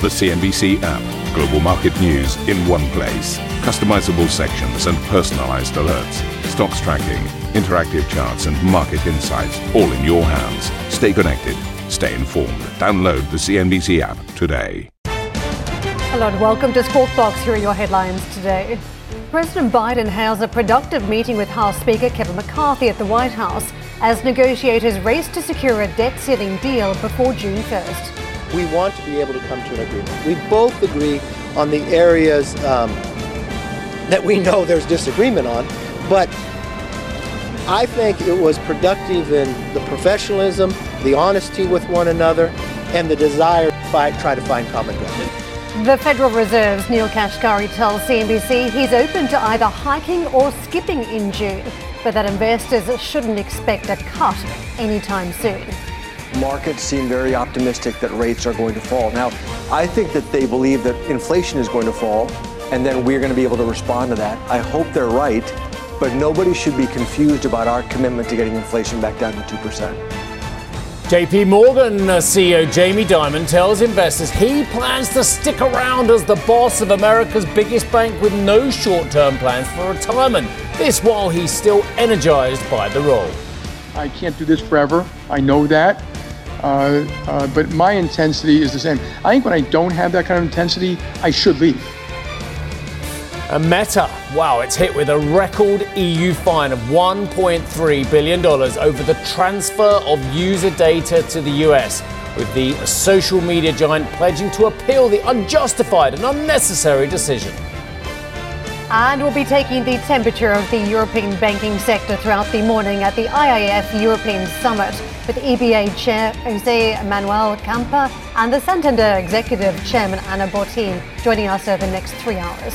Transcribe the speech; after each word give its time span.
The 0.00 0.06
CNBC 0.06 0.80
app. 0.84 1.34
Global 1.34 1.58
market 1.58 2.00
news 2.00 2.36
in 2.48 2.56
one 2.68 2.88
place. 2.90 3.36
Customizable 3.62 4.28
sections 4.28 4.86
and 4.86 4.96
personalized 5.08 5.74
alerts. 5.74 6.22
Stocks 6.44 6.80
tracking, 6.80 7.20
interactive 7.60 8.08
charts, 8.08 8.46
and 8.46 8.62
market 8.62 9.04
insights 9.08 9.58
all 9.74 9.90
in 9.90 10.04
your 10.04 10.22
hands. 10.22 10.70
Stay 10.94 11.12
connected. 11.12 11.56
Stay 11.90 12.14
informed. 12.14 12.60
Download 12.78 13.28
the 13.32 13.38
CNBC 13.38 13.98
app 14.00 14.16
today. 14.36 14.88
Hello 16.12 16.28
and 16.28 16.40
welcome 16.40 16.72
to 16.74 16.84
Squawk 16.84 17.10
Box. 17.16 17.40
Here 17.40 17.54
are 17.54 17.56
your 17.56 17.74
headlines 17.74 18.22
today. 18.36 18.78
President 19.32 19.72
Biden 19.72 20.06
hails 20.06 20.40
a 20.42 20.46
productive 20.46 21.08
meeting 21.08 21.36
with 21.36 21.48
House 21.48 21.76
Speaker 21.80 22.10
Kevin 22.10 22.36
McCarthy 22.36 22.88
at 22.88 22.98
the 22.98 23.06
White 23.06 23.32
House 23.32 23.68
as 24.00 24.22
negotiators 24.22 24.96
race 25.00 25.26
to 25.30 25.42
secure 25.42 25.82
a 25.82 25.88
debt 25.96 26.20
ceiling 26.20 26.56
deal 26.58 26.94
before 27.02 27.34
June 27.34 27.60
1st 27.64 28.28
we 28.54 28.64
want 28.66 28.94
to 28.96 29.04
be 29.04 29.20
able 29.20 29.34
to 29.34 29.40
come 29.40 29.62
to 29.62 29.74
an 29.74 29.80
agreement. 29.80 30.26
We 30.26 30.34
both 30.48 30.82
agree 30.82 31.20
on 31.56 31.70
the 31.70 31.82
areas 31.94 32.54
um, 32.64 32.90
that 34.10 34.22
we 34.24 34.38
know 34.38 34.64
there's 34.64 34.86
disagreement 34.86 35.46
on, 35.46 35.66
but 36.08 36.28
I 37.68 37.84
think 37.86 38.20
it 38.22 38.40
was 38.40 38.58
productive 38.60 39.32
in 39.32 39.74
the 39.74 39.80
professionalism, 39.80 40.72
the 41.02 41.14
honesty 41.14 41.66
with 41.66 41.86
one 41.88 42.08
another, 42.08 42.46
and 42.94 43.10
the 43.10 43.16
desire 43.16 43.70
to 43.70 43.76
fight, 43.90 44.18
try 44.20 44.34
to 44.34 44.40
find 44.42 44.66
common 44.68 44.96
ground. 44.96 45.86
The 45.86 45.98
Federal 45.98 46.30
Reserve's 46.30 46.88
Neel 46.88 47.08
Kashkari 47.08 47.72
tells 47.74 48.00
CNBC 48.02 48.70
he's 48.70 48.92
open 48.92 49.28
to 49.28 49.38
either 49.48 49.66
hiking 49.66 50.26
or 50.28 50.50
skipping 50.62 51.02
in 51.04 51.30
June, 51.30 51.64
but 52.02 52.14
that 52.14 52.24
investors 52.24 53.00
shouldn't 53.00 53.38
expect 53.38 53.90
a 53.90 53.96
cut 53.96 54.36
anytime 54.78 55.32
soon 55.34 55.62
markets 56.38 56.82
seem 56.82 57.08
very 57.08 57.34
optimistic 57.34 57.98
that 58.00 58.10
rates 58.12 58.46
are 58.46 58.54
going 58.54 58.74
to 58.74 58.80
fall. 58.80 59.10
Now, 59.10 59.28
I 59.70 59.86
think 59.86 60.12
that 60.12 60.30
they 60.32 60.46
believe 60.46 60.84
that 60.84 60.94
inflation 61.10 61.58
is 61.58 61.68
going 61.68 61.86
to 61.86 61.92
fall, 61.92 62.30
and 62.72 62.84
then 62.84 63.04
we're 63.04 63.18
going 63.18 63.30
to 63.30 63.36
be 63.36 63.44
able 63.44 63.56
to 63.56 63.64
respond 63.64 64.10
to 64.10 64.16
that. 64.16 64.38
I 64.50 64.58
hope 64.58 64.86
they're 64.92 65.06
right, 65.06 65.44
but 66.00 66.14
nobody 66.14 66.54
should 66.54 66.76
be 66.76 66.86
confused 66.86 67.44
about 67.44 67.66
our 67.66 67.82
commitment 67.84 68.28
to 68.28 68.36
getting 68.36 68.54
inflation 68.54 69.00
back 69.00 69.18
down 69.18 69.32
to 69.32 69.40
2%. 69.40 70.28
JP 71.08 71.48
Morgan 71.48 72.10
uh, 72.10 72.18
CEO 72.18 72.70
Jamie 72.70 73.02
Dimon 73.02 73.48
tells 73.48 73.80
investors 73.80 74.30
he 74.30 74.64
plans 74.64 75.08
to 75.14 75.24
stick 75.24 75.62
around 75.62 76.10
as 76.10 76.22
the 76.22 76.34
boss 76.46 76.82
of 76.82 76.90
America's 76.90 77.46
biggest 77.46 77.90
bank 77.90 78.20
with 78.20 78.34
no 78.34 78.70
short 78.70 79.10
term 79.10 79.38
plans 79.38 79.66
for 79.68 79.90
retirement. 79.90 80.46
This 80.76 81.02
while 81.02 81.30
he's 81.30 81.50
still 81.50 81.82
energized 81.96 82.62
by 82.70 82.90
the 82.90 83.00
role. 83.00 83.30
I 83.94 84.10
can't 84.10 84.36
do 84.38 84.44
this 84.44 84.60
forever. 84.60 85.08
I 85.30 85.40
know 85.40 85.66
that. 85.66 86.04
Uh, 86.62 87.06
uh, 87.26 87.46
but 87.54 87.70
my 87.70 87.92
intensity 87.92 88.62
is 88.62 88.72
the 88.72 88.78
same. 88.78 88.98
I 89.24 89.32
think 89.32 89.44
when 89.44 89.54
I 89.54 89.60
don't 89.60 89.92
have 89.92 90.12
that 90.12 90.26
kind 90.26 90.38
of 90.38 90.44
intensity, 90.44 90.98
I 91.22 91.30
should 91.30 91.60
leave. 91.60 91.82
A 93.50 93.58
Meta, 93.58 94.10
wow, 94.34 94.60
it's 94.60 94.76
hit 94.76 94.94
with 94.94 95.08
a 95.08 95.18
record 95.18 95.88
EU 95.96 96.34
fine 96.34 96.70
of 96.70 96.78
$1.3 96.80 98.10
billion 98.10 98.44
over 98.44 99.02
the 99.04 99.14
transfer 99.24 100.02
of 100.04 100.22
user 100.34 100.70
data 100.70 101.22
to 101.22 101.40
the 101.40 101.50
US, 101.68 102.02
with 102.36 102.52
the 102.52 102.74
social 102.84 103.40
media 103.40 103.72
giant 103.72 104.06
pledging 104.12 104.50
to 104.50 104.66
appeal 104.66 105.08
the 105.08 105.26
unjustified 105.30 106.12
and 106.12 106.24
unnecessary 106.24 107.06
decision. 107.06 107.54
And 108.90 109.22
we'll 109.22 109.34
be 109.34 109.44
taking 109.44 109.84
the 109.84 109.98
temperature 110.06 110.50
of 110.50 110.68
the 110.70 110.78
European 110.78 111.38
banking 111.38 111.78
sector 111.78 112.16
throughout 112.16 112.50
the 112.52 112.62
morning 112.62 113.02
at 113.02 113.14
the 113.16 113.26
IIF 113.26 114.00
European 114.00 114.46
Summit 114.62 114.94
with 115.26 115.36
EBA 115.36 115.94
Chair 115.94 116.32
Jose 116.44 117.02
Manuel 117.04 117.58
Campa 117.58 118.10
and 118.34 118.50
the 118.50 118.60
Santander 118.60 119.18
Executive 119.18 119.76
Chairman 119.84 120.20
Ana 120.20 120.48
Botín 120.48 121.02
joining 121.22 121.48
us 121.48 121.68
over 121.68 121.84
the 121.84 121.92
next 121.92 122.12
three 122.14 122.38
hours. 122.38 122.74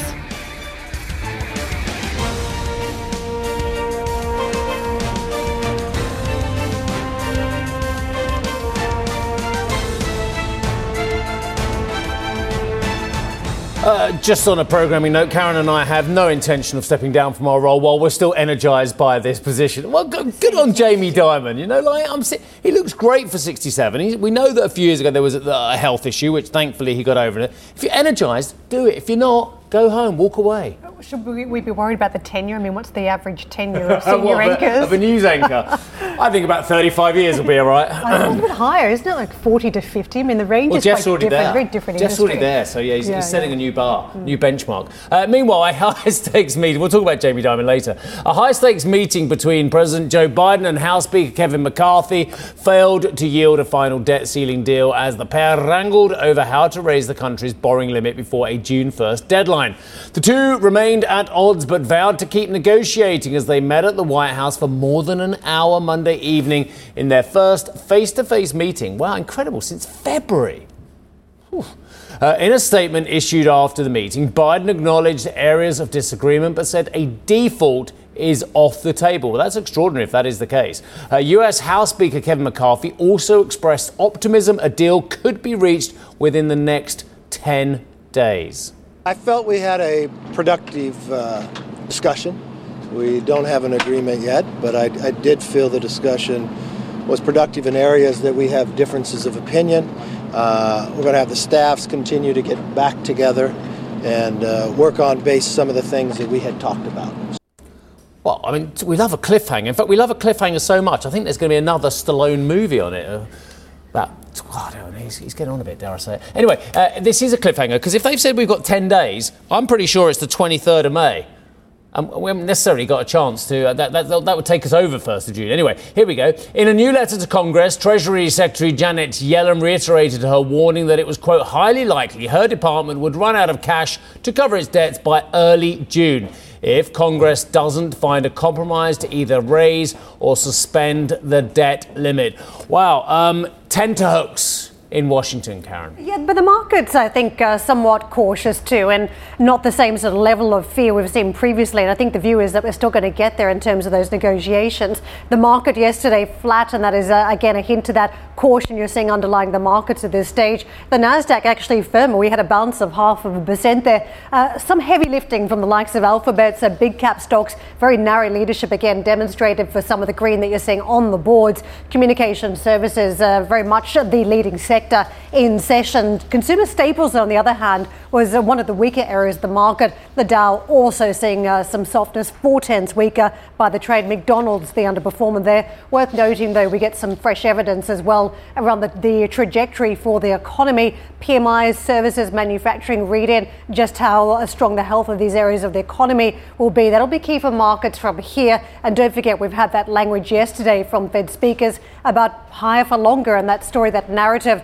Uh, 13.84 14.14
just 14.22 14.48
on 14.48 14.60
a 14.60 14.64
programming 14.64 15.12
note, 15.12 15.30
Karen 15.30 15.58
and 15.58 15.70
I 15.70 15.84
have 15.84 16.08
no 16.08 16.30
intention 16.30 16.78
of 16.78 16.86
stepping 16.86 17.12
down 17.12 17.34
from 17.34 17.48
our 17.50 17.60
role 17.60 17.82
while 17.82 18.00
we're 18.00 18.10
still 18.12 18.34
energised 18.38 18.98
by 18.98 19.20
this 19.20 19.42
position. 19.42 19.92
Well, 19.92 20.06
good, 20.06 20.40
good 20.40 20.56
on 20.56 20.74
Jamie 20.74 21.12
Dimon. 21.12 21.60
You 21.60 21.68
know, 21.68 21.82
like 21.82 22.10
I'm, 22.10 22.24
he 22.64 22.72
looks 22.72 22.94
great 22.94 23.30
for 23.30 23.38
67. 23.38 24.00
He, 24.00 24.16
we 24.16 24.32
know 24.32 24.54
that 24.54 24.64
a 24.64 24.70
few 24.70 24.86
years 24.86 25.02
ago 25.02 25.12
there 25.12 25.22
was 25.22 25.36
a, 25.36 25.42
a 25.42 25.76
health 25.76 26.06
issue, 26.06 26.32
which 26.32 26.48
thankfully 26.48 26.96
he 26.96 27.04
got 27.04 27.18
over 27.18 27.42
it. 27.42 27.52
If 27.76 27.84
you're 27.84 27.92
energised, 27.92 28.56
do 28.70 28.86
it. 28.86 28.96
If 28.96 29.10
you're 29.10 29.18
not, 29.18 29.70
go 29.70 29.90
home, 29.90 30.16
walk 30.16 30.38
away. 30.38 30.78
Should 31.08 31.26
we, 31.26 31.46
we 31.46 31.60
be 31.60 31.72
worried 31.72 31.96
about 31.96 32.14
the 32.14 32.20
tenure? 32.20 32.56
I 32.56 32.60
mean, 32.60 32.74
what's 32.74 32.90
the 32.90 33.08
average 33.08 33.50
tenure 33.50 33.88
of 33.88 34.04
senior 34.04 34.36
what, 34.36 34.48
anchors? 34.48 34.84
Of 34.86 34.94
a 34.94 34.98
news 34.98 35.26
anchor? 35.26 35.80
I 36.02 36.30
think 36.32 36.46
about 36.46 36.66
35 36.66 37.18
years 37.18 37.38
will 37.38 37.46
be 37.46 37.58
all 37.58 37.68
right. 37.68 37.90
a 37.92 38.30
little 38.30 38.48
bit 38.48 38.52
higher, 38.52 38.90
isn't 38.90 39.06
it? 39.06 39.16
Like 39.16 39.34
40 39.34 39.72
to 39.72 39.82
50. 39.82 40.20
I 40.20 40.24
mean, 40.24 40.38
the 40.38 40.46
range 40.46 40.70
well, 40.70 40.78
is 40.78 40.84
Jeff's 40.84 41.04
quite 41.04 41.10
already 41.10 41.26
different. 41.30 41.44
There. 41.46 41.54
Very 41.54 41.66
different 41.66 42.00
Jeff's 42.00 42.20
industry. 42.20 42.24
already 42.24 42.40
there, 42.40 42.66
so 42.66 42.80
yeah, 42.80 42.96
he's, 42.96 43.10
yeah, 43.10 43.16
he's 43.18 43.30
setting 43.30 43.50
yeah. 43.50 43.56
a 43.56 43.58
new 43.58 43.72
bar, 43.72 44.12
mm. 44.12 44.24
new 44.24 44.38
benchmark. 44.38 44.92
Uh, 45.12 45.28
meanwhile, 45.28 45.64
a 45.64 45.74
high 45.94 46.10
stakes 46.10 46.56
meeting. 46.56 46.80
We'll 46.80 46.90
talk 46.90 47.02
about 47.02 47.20
Jamie 47.20 47.42
Dimon 47.42 47.66
later. 47.66 47.98
A 48.26 48.34
high 48.34 48.54
stakes 48.54 48.86
meeting 48.86 49.28
between 49.28 49.70
President 49.70 50.12
Joe 50.12 50.30
Biden 50.30 50.66
and 50.66 50.80
House 50.80 51.04
Speaker 51.04 51.36
Kevin 51.36 51.64
McCarthy 51.64 52.26
failed 52.26 53.18
to 53.18 53.28
yield 53.28 53.60
a 53.60 53.66
final 53.66 54.00
debt 54.00 54.28
ceiling 54.28 54.64
deal 54.64 54.94
as 54.94 55.18
the 55.18 55.26
pair 55.26 55.58
wrangled 55.58 56.14
over 56.14 56.44
how 56.44 56.68
to 56.70 56.82
raise 56.82 57.08
the 57.08 57.16
country's 57.16 57.54
borrowing 57.54 57.90
limit 57.90 58.16
before 58.16 58.48
a 58.48 58.58
June 58.58 58.92
1st 58.92 59.28
deadline. 59.28 59.76
The 60.14 60.22
two 60.22 60.58
remained 60.94 61.06
at 61.06 61.30
odds 61.32 61.66
but 61.66 61.82
vowed 61.82 62.20
to 62.20 62.26
keep 62.26 62.50
negotiating 62.50 63.36
as 63.36 63.48
they 63.48 63.60
met 63.60 63.84
at 63.84 63.96
the 63.96 64.04
White 64.04 64.34
House 64.34 64.58
for 64.58 64.68
more 64.68 65.02
than 65.02 65.20
an 65.20 65.36
hour 65.44 65.80
Monday 65.80 66.18
evening 66.18 66.70
in 66.96 67.08
their 67.08 67.24
first 67.24 67.76
face 67.76 68.12
to 68.12 68.24
face 68.24 68.54
meeting. 68.54 68.98
Wow, 68.98 69.16
incredible, 69.16 69.62
since 69.62 69.86
February. 69.86 70.68
Uh, 72.22 72.36
in 72.40 72.52
a 72.52 72.60
statement 72.60 73.08
issued 73.08 73.48
after 73.48 73.84
the 73.84 73.90
meeting, 73.90 74.32
Biden 74.32 74.70
acknowledged 74.70 75.28
areas 75.34 75.80
of 75.80 75.90
disagreement 75.90 76.56
but 76.56 76.68
said 76.68 76.90
a 76.94 77.08
default 77.26 77.92
is 78.16 78.46
off 78.54 78.84
the 78.84 78.94
table. 78.94 79.32
Well, 79.32 79.44
that's 79.44 79.56
extraordinary 79.56 80.04
if 80.04 80.12
that 80.12 80.28
is 80.28 80.38
the 80.38 80.48
case. 80.48 80.84
Uh, 81.12 81.18
US 81.18 81.60
House 81.62 81.90
Speaker 81.90 82.22
Kevin 82.22 82.44
McCarthy 82.44 82.92
also 83.00 83.44
expressed 83.44 83.94
optimism 84.00 84.60
a 84.62 84.70
deal 84.70 85.02
could 85.02 85.42
be 85.42 85.56
reached 85.56 85.94
within 86.20 86.50
the 86.50 86.56
next 86.56 87.06
10 87.32 87.84
days. 88.12 88.74
I 89.06 89.14
felt 89.14 89.46
we 89.46 89.60
had 89.60 89.82
a 89.82 90.10
productive 90.32 91.12
uh, 91.12 91.46
discussion. 91.88 92.40
We 92.94 93.20
don't 93.20 93.44
have 93.44 93.66
an 93.66 93.74
agreement 93.74 94.22
yet, 94.22 94.46
but 94.62 94.78
I, 94.78 94.86
I, 95.06 95.12
did 95.12 95.44
feel 95.44 95.68
the 95.68 95.80
discussion 95.80 96.48
was 97.06 97.20
productive 97.20 97.68
in 97.68 97.76
areas 97.76 98.22
that 98.22 98.34
we 98.34 98.48
have 98.48 98.78
differences 98.78 99.26
of 99.26 99.36
opinion. 99.36 99.90
Uh, 100.32 100.88
we're 100.92 101.02
going 101.02 101.16
to 101.16 101.20
have 101.20 101.28
the 101.28 101.36
staffs 101.36 101.86
continue 101.86 102.34
to 102.34 102.42
get 102.42 102.76
back 102.76 103.04
together 103.04 103.48
and 104.04 104.46
uh, 104.46 104.74
work 104.78 105.02
on 105.02 105.20
base 105.20 105.46
some 105.46 105.68
of 105.68 105.76
the 105.76 105.82
things 105.82 106.18
that 106.18 106.30
we 106.30 106.40
had 106.40 106.58
talked 106.62 106.88
about. 106.88 107.14
Well, 108.24 108.40
I 108.46 108.58
mean, 108.58 108.72
we 108.86 108.96
love 108.96 109.12
a 109.12 109.18
cliffhanger. 109.18 109.68
In 109.68 109.74
fact, 109.74 109.90
we 109.90 109.98
love 109.98 110.12
a 110.12 110.16
cliffhanger 110.16 110.62
so 110.62 110.82
much. 110.82 111.06
I 111.06 111.10
think 111.10 111.26
there's 111.26 111.38
going 111.38 111.50
to 111.50 111.54
be 111.56 111.58
another 111.58 111.90
Stallone 111.90 112.46
movie 112.46 112.80
on 112.80 112.94
it. 112.94 113.28
Uh, 113.94 114.00
about 114.00 114.12
oh, 114.50 114.92
he's, 114.98 115.18
he's, 115.18 115.34
getting 115.34 115.54
on 115.54 115.62
a 115.62 115.64
bit, 115.64 115.80
dare 115.80 115.92
I 115.92 115.98
say 115.98 116.16
it. 116.16 116.22
Anyway, 116.34 116.64
uh, 116.76 117.00
this 117.00 117.22
is 117.22 117.34
a 117.34 117.38
cliffhanger 117.38 117.74
because 117.76 117.94
if 117.94 118.04
they've 118.04 118.20
said 118.20 118.36
we've 118.36 118.48
got 118.48 118.66
10 118.66 118.88
days, 118.88 119.32
I'm 119.52 119.68
pretty 119.68 119.86
sure 119.86 120.10
it's 120.10 120.20
the 120.20 120.28
23rd 120.28 120.86
of 120.86 120.94
May. 120.94 121.28
Um, 121.96 122.10
we 122.20 122.30
haven't 122.30 122.48
necessarily 122.48 122.86
got 122.86 123.02
a 123.02 123.06
chance 123.06 123.48
to. 123.48 123.70
Uh, 123.70 123.74
that, 123.74 123.92
that, 123.92 124.08
that, 124.10 124.36
would 124.36 124.46
take 124.46 124.66
us 124.66 124.74
over 124.74 124.98
1st 124.98 125.28
of 125.30 125.36
June. 125.36 125.52
Anyway, 125.52 125.78
here 125.94 126.08
we 126.08 126.16
go. 126.16 126.34
In 126.56 126.68
a 126.68 126.74
new 126.74 126.92
letter 126.92 127.18
to 127.18 127.28
Congress, 127.28 127.78
Treasury 127.78 128.30
Secretary 128.30 128.72
Janet 128.72 129.12
Yellen 129.12 129.62
reiterated 129.62 130.22
her 130.22 130.42
warning 130.42 130.88
that 130.88 130.98
it 130.98 131.06
was, 131.06 131.18
quote, 131.18 131.46
highly 131.48 131.86
likely 131.86 132.28
her 132.28 132.48
department 132.48 133.00
would 133.00 133.16
run 133.16 133.36
out 133.36 133.50
of 133.50 133.62
cash 133.62 134.00
to 134.24 134.32
cover 134.32 134.56
its 134.56 134.68
debts 134.68 134.98
by 134.98 135.24
early 135.34 135.86
June 135.88 136.30
if 136.64 136.94
Congress 136.94 137.44
doesn't 137.44 137.94
find 137.94 138.26
a 138.26 138.30
compromise 138.30 138.98
to 138.98 139.14
either 139.14 139.42
raise 139.42 139.96
or 140.20 140.36
suspend 140.38 141.10
the 141.22 141.42
debt 141.42 141.92
limit. 141.96 142.38
Wow, 142.70 143.04
um, 143.04 143.48
tenterhooks 143.70 144.73
in 144.94 145.10
Washington, 145.10 145.64
Karen. 145.64 145.96
Yeah, 146.00 146.20
but 146.20 146.36
the 146.36 146.44
markets, 146.44 146.94
I 146.94 147.10
think, 147.10 147.42
are 147.42 147.58
somewhat 147.58 148.12
cautious 148.12 148.60
too, 148.60 148.92
and 148.92 149.10
not 149.40 149.64
the 149.64 149.72
same 149.72 149.98
sort 149.98 150.14
of 150.14 150.20
level 150.20 150.54
of 150.54 150.68
fear 150.68 150.94
we've 150.94 151.10
seen 151.10 151.34
previously. 151.34 151.82
And 151.82 151.90
I 151.90 151.96
think 151.96 152.14
the 152.14 152.20
view 152.20 152.40
is 152.40 152.52
that 152.52 152.64
we're 152.64 152.74
still 152.74 152.92
going 152.92 153.04
to 153.04 153.10
get 153.10 153.36
there 153.36 153.50
in 153.50 153.60
terms 153.60 153.88
of 153.88 153.92
those 153.92 154.12
negotiations. 154.12 155.02
The 155.32 155.38
market 155.38 155.78
yesterday 155.78 156.32
flat, 156.42 156.74
and 156.74 156.84
that 156.84 156.94
is, 156.94 157.10
uh, 157.10 157.26
again, 157.28 157.56
a 157.56 157.62
hint 157.62 157.86
to 157.86 157.94
that 157.94 158.14
caution 158.36 158.78
you're 158.78 158.88
seeing 158.88 159.10
underlying 159.10 159.52
the 159.52 159.60
markets 159.60 160.04
at 160.04 160.12
this 160.12 160.30
stage. 160.30 160.68
The 160.92 160.98
Nasdaq 160.98 161.44
actually 161.44 161.82
firmer. 161.82 162.16
We 162.16 162.30
had 162.30 162.40
a 162.40 162.44
bounce 162.44 162.80
of 162.80 162.94
half 162.94 163.26
of 163.26 163.36
a 163.36 163.42
percent 163.42 163.84
there. 163.86 164.08
Uh, 164.32 164.60
some 164.60 164.80
heavy 164.80 165.10
lifting 165.10 165.50
from 165.50 165.60
the 165.60 165.68
likes 165.68 165.96
of 165.96 166.04
Alphabet, 166.04 166.60
so 166.60 166.70
big 166.70 167.00
cap 167.00 167.20
stocks. 167.20 167.56
Very 167.80 167.98
narrow 167.98 168.30
leadership 168.30 168.72
again 168.72 169.02
demonstrated 169.02 169.70
for 169.70 169.82
some 169.82 170.02
of 170.02 170.08
the 170.08 170.14
green 170.14 170.40
that 170.42 170.50
you're 170.50 170.60
seeing 170.60 170.82
on 170.82 171.10
the 171.10 171.18
boards. 171.18 171.64
Communication 171.90 172.56
services, 172.56 173.22
uh, 173.22 173.42
very 173.42 173.64
much 173.64 173.96
the 173.96 174.24
leading 174.24 174.60
sector 174.60 174.83
sector 174.84 175.12
in 175.32 175.60
session. 175.60 176.20
Consumer 176.30 176.66
staples, 176.66 177.16
on 177.16 177.30
the 177.30 177.38
other 177.38 177.54
hand, 177.54 177.88
was 178.12 178.36
uh, 178.36 178.42
one 178.42 178.60
of 178.60 178.68
the 178.68 178.74
weaker 178.74 179.04
areas 179.08 179.38
of 179.38 179.42
the 179.42 179.48
market. 179.48 179.94
The 180.16 180.24
Dow 180.24 180.58
also 180.68 181.12
seeing 181.12 181.48
uh, 181.48 181.64
some 181.64 181.86
softness, 181.86 182.30
four 182.30 182.62
tenths 182.62 182.96
weaker 182.96 183.34
by 183.58 183.70
the 183.70 183.80
trade. 183.80 184.08
McDonald's, 184.08 184.74
the 184.74 184.82
underperformer 184.82 185.44
there. 185.44 185.72
Worth 185.90 186.14
noting, 186.14 186.54
though, 186.54 186.70
we 186.70 186.78
get 186.78 186.96
some 186.96 187.16
fresh 187.16 187.46
evidence 187.46 187.90
as 187.90 188.02
well 188.02 188.36
around 188.56 188.82
the, 188.82 188.90
the 188.90 189.28
trajectory 189.28 189.96
for 189.96 190.20
the 190.20 190.36
economy. 190.36 190.96
PMIs, 191.22 191.76
services, 191.76 192.32
manufacturing 192.32 193.08
read 193.08 193.30
in 193.30 193.48
just 193.72 193.98
how 193.98 194.32
uh, 194.32 194.46
strong 194.46 194.76
the 194.76 194.84
health 194.84 195.10
of 195.10 195.18
these 195.18 195.34
areas 195.34 195.64
of 195.64 195.74
the 195.74 195.80
economy 195.80 196.38
will 196.58 196.70
be. 196.70 196.90
That'll 196.90 197.08
be 197.08 197.20
key 197.20 197.40
for 197.40 197.50
markets 197.50 197.98
from 197.98 198.20
here. 198.20 198.62
And 198.84 198.96
don't 198.96 199.14
forget, 199.14 199.40
we've 199.40 199.54
had 199.54 199.72
that 199.72 199.88
language 199.88 200.32
yesterday 200.32 200.84
from 200.84 201.10
Fed 201.10 201.30
speakers 201.30 201.80
about 202.06 202.32
higher 202.50 202.86
for 202.86 202.98
longer 202.98 203.36
and 203.36 203.50
that 203.50 203.64
story, 203.64 203.90
that 203.90 204.10
narrative 204.10 204.62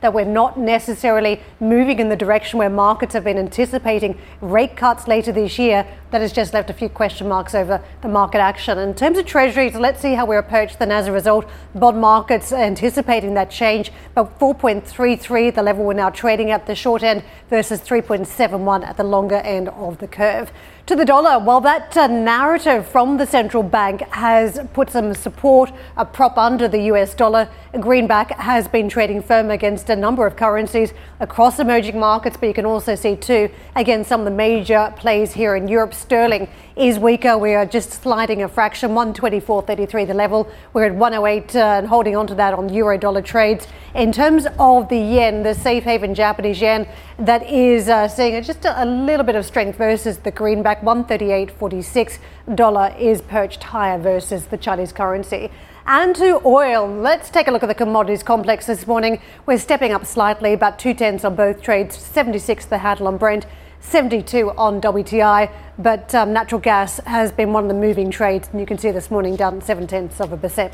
that 0.00 0.12
we're 0.12 0.24
not 0.24 0.58
necessarily 0.58 1.40
moving 1.60 1.98
in 1.98 2.08
the 2.08 2.16
direction 2.16 2.58
where 2.58 2.70
markets 2.70 3.14
have 3.14 3.24
been 3.24 3.38
anticipating 3.38 4.18
rate 4.40 4.76
cuts 4.76 5.08
later 5.08 5.32
this 5.32 5.58
year. 5.58 5.86
That 6.10 6.20
has 6.20 6.32
just 6.32 6.54
left 6.54 6.70
a 6.70 6.72
few 6.72 6.88
question 6.88 7.28
marks 7.28 7.54
over 7.54 7.82
the 8.02 8.08
market 8.08 8.38
action. 8.38 8.78
In 8.78 8.94
terms 8.94 9.18
of 9.18 9.26
treasuries, 9.26 9.74
let's 9.74 10.00
see 10.00 10.14
how 10.14 10.24
we 10.24 10.36
approach 10.36 10.78
them 10.78 10.90
as 10.90 11.06
a 11.06 11.12
result. 11.12 11.46
Bond 11.74 12.00
markets 12.00 12.52
anticipating 12.52 13.34
that 13.34 13.50
change, 13.50 13.92
but 14.14 14.38
4.33, 14.38 15.54
the 15.54 15.62
level 15.62 15.84
we're 15.84 15.94
now 15.94 16.10
trading 16.10 16.50
at 16.50 16.66
the 16.66 16.74
short 16.74 17.02
end 17.02 17.24
versus 17.50 17.80
3.71 17.80 18.84
at 18.86 18.96
the 18.96 19.04
longer 19.04 19.36
end 19.36 19.68
of 19.70 19.98
the 19.98 20.06
curve 20.06 20.52
to 20.86 20.94
the 20.94 21.04
dollar. 21.04 21.38
While 21.38 21.60
that 21.62 21.96
uh, 21.96 22.06
narrative 22.06 22.86
from 22.86 23.16
the 23.16 23.26
central 23.26 23.64
bank 23.64 24.02
has 24.10 24.60
put 24.72 24.90
some 24.90 25.14
support, 25.14 25.72
a 25.96 26.04
prop 26.04 26.38
under 26.38 26.68
the 26.68 26.82
US 26.92 27.14
dollar, 27.14 27.48
greenback 27.80 28.30
has 28.38 28.68
been 28.68 28.88
trading 28.88 29.20
firm 29.20 29.50
against 29.50 29.90
a 29.96 30.00
number 30.00 30.26
of 30.26 30.36
currencies 30.36 30.92
across 31.20 31.58
emerging 31.58 31.98
markets, 31.98 32.36
but 32.36 32.46
you 32.46 32.54
can 32.54 32.66
also 32.66 32.94
see 32.94 33.16
too, 33.16 33.50
again, 33.74 34.04
some 34.04 34.20
of 34.20 34.26
the 34.26 34.30
major 34.30 34.92
plays 34.96 35.32
here 35.32 35.56
in 35.56 35.66
Europe. 35.66 35.94
Sterling 35.94 36.48
is 36.76 36.98
weaker. 36.98 37.38
We 37.38 37.54
are 37.54 37.64
just 37.64 38.02
sliding 38.02 38.42
a 38.42 38.48
fraction, 38.48 38.90
124.33 38.90 40.06
the 40.06 40.14
level. 40.14 40.48
We're 40.74 40.84
at 40.84 40.94
108 40.94 41.56
uh, 41.56 41.58
and 41.58 41.86
holding 41.86 42.14
on 42.14 42.26
to 42.26 42.34
that 42.34 42.52
on 42.52 42.68
euro 42.68 42.98
dollar 42.98 43.22
trades. 43.22 43.66
In 43.94 44.12
terms 44.12 44.46
of 44.58 44.90
the 44.90 44.98
yen, 44.98 45.42
the 45.42 45.54
safe 45.54 45.84
haven 45.84 46.14
Japanese 46.14 46.60
yen, 46.60 46.86
that 47.18 47.48
is 47.48 47.88
uh, 47.88 48.08
seeing 48.08 48.42
just 48.42 48.66
a, 48.66 48.82
a, 48.82 48.84
little 48.84 49.24
bit 49.24 49.36
of 49.36 49.46
strength 49.46 49.78
versus 49.78 50.18
the 50.18 50.30
greenback. 50.30 50.82
138.46 50.82 52.18
dollar 52.54 52.94
is 52.98 53.22
perched 53.22 53.62
higher 53.62 53.98
versus 53.98 54.46
the 54.46 54.58
Chinese 54.58 54.92
currency. 54.92 55.50
And 55.88 56.16
to 56.16 56.40
oil, 56.44 56.88
let's 56.88 57.30
take 57.30 57.46
a 57.46 57.52
look 57.52 57.62
at 57.62 57.68
the 57.68 57.74
commodities 57.74 58.24
complex 58.24 58.66
this 58.66 58.88
morning. 58.88 59.20
We're 59.46 59.58
stepping 59.58 59.92
up 59.92 60.04
slightly, 60.04 60.52
about 60.52 60.80
two 60.80 60.94
tenths 60.94 61.24
on 61.24 61.36
both 61.36 61.62
trades, 61.62 61.96
76 61.96 62.64
the 62.66 62.78
handle 62.78 63.06
on 63.06 63.18
Brent. 63.18 63.46
72 63.78 64.50
on 64.52 64.80
WTI, 64.80 65.48
but 65.78 66.12
um, 66.12 66.32
natural 66.32 66.60
gas 66.60 66.98
has 67.06 67.30
been 67.30 67.52
one 67.52 67.62
of 67.62 67.68
the 67.68 67.74
moving 67.74 68.10
trades, 68.10 68.48
and 68.50 68.58
you 68.58 68.66
can 68.66 68.78
see 68.78 68.90
this 68.90 69.12
morning 69.12 69.36
down 69.36 69.60
seven 69.60 69.86
tenths 69.86 70.20
of 70.20 70.32
a 70.32 70.36
percent. 70.36 70.72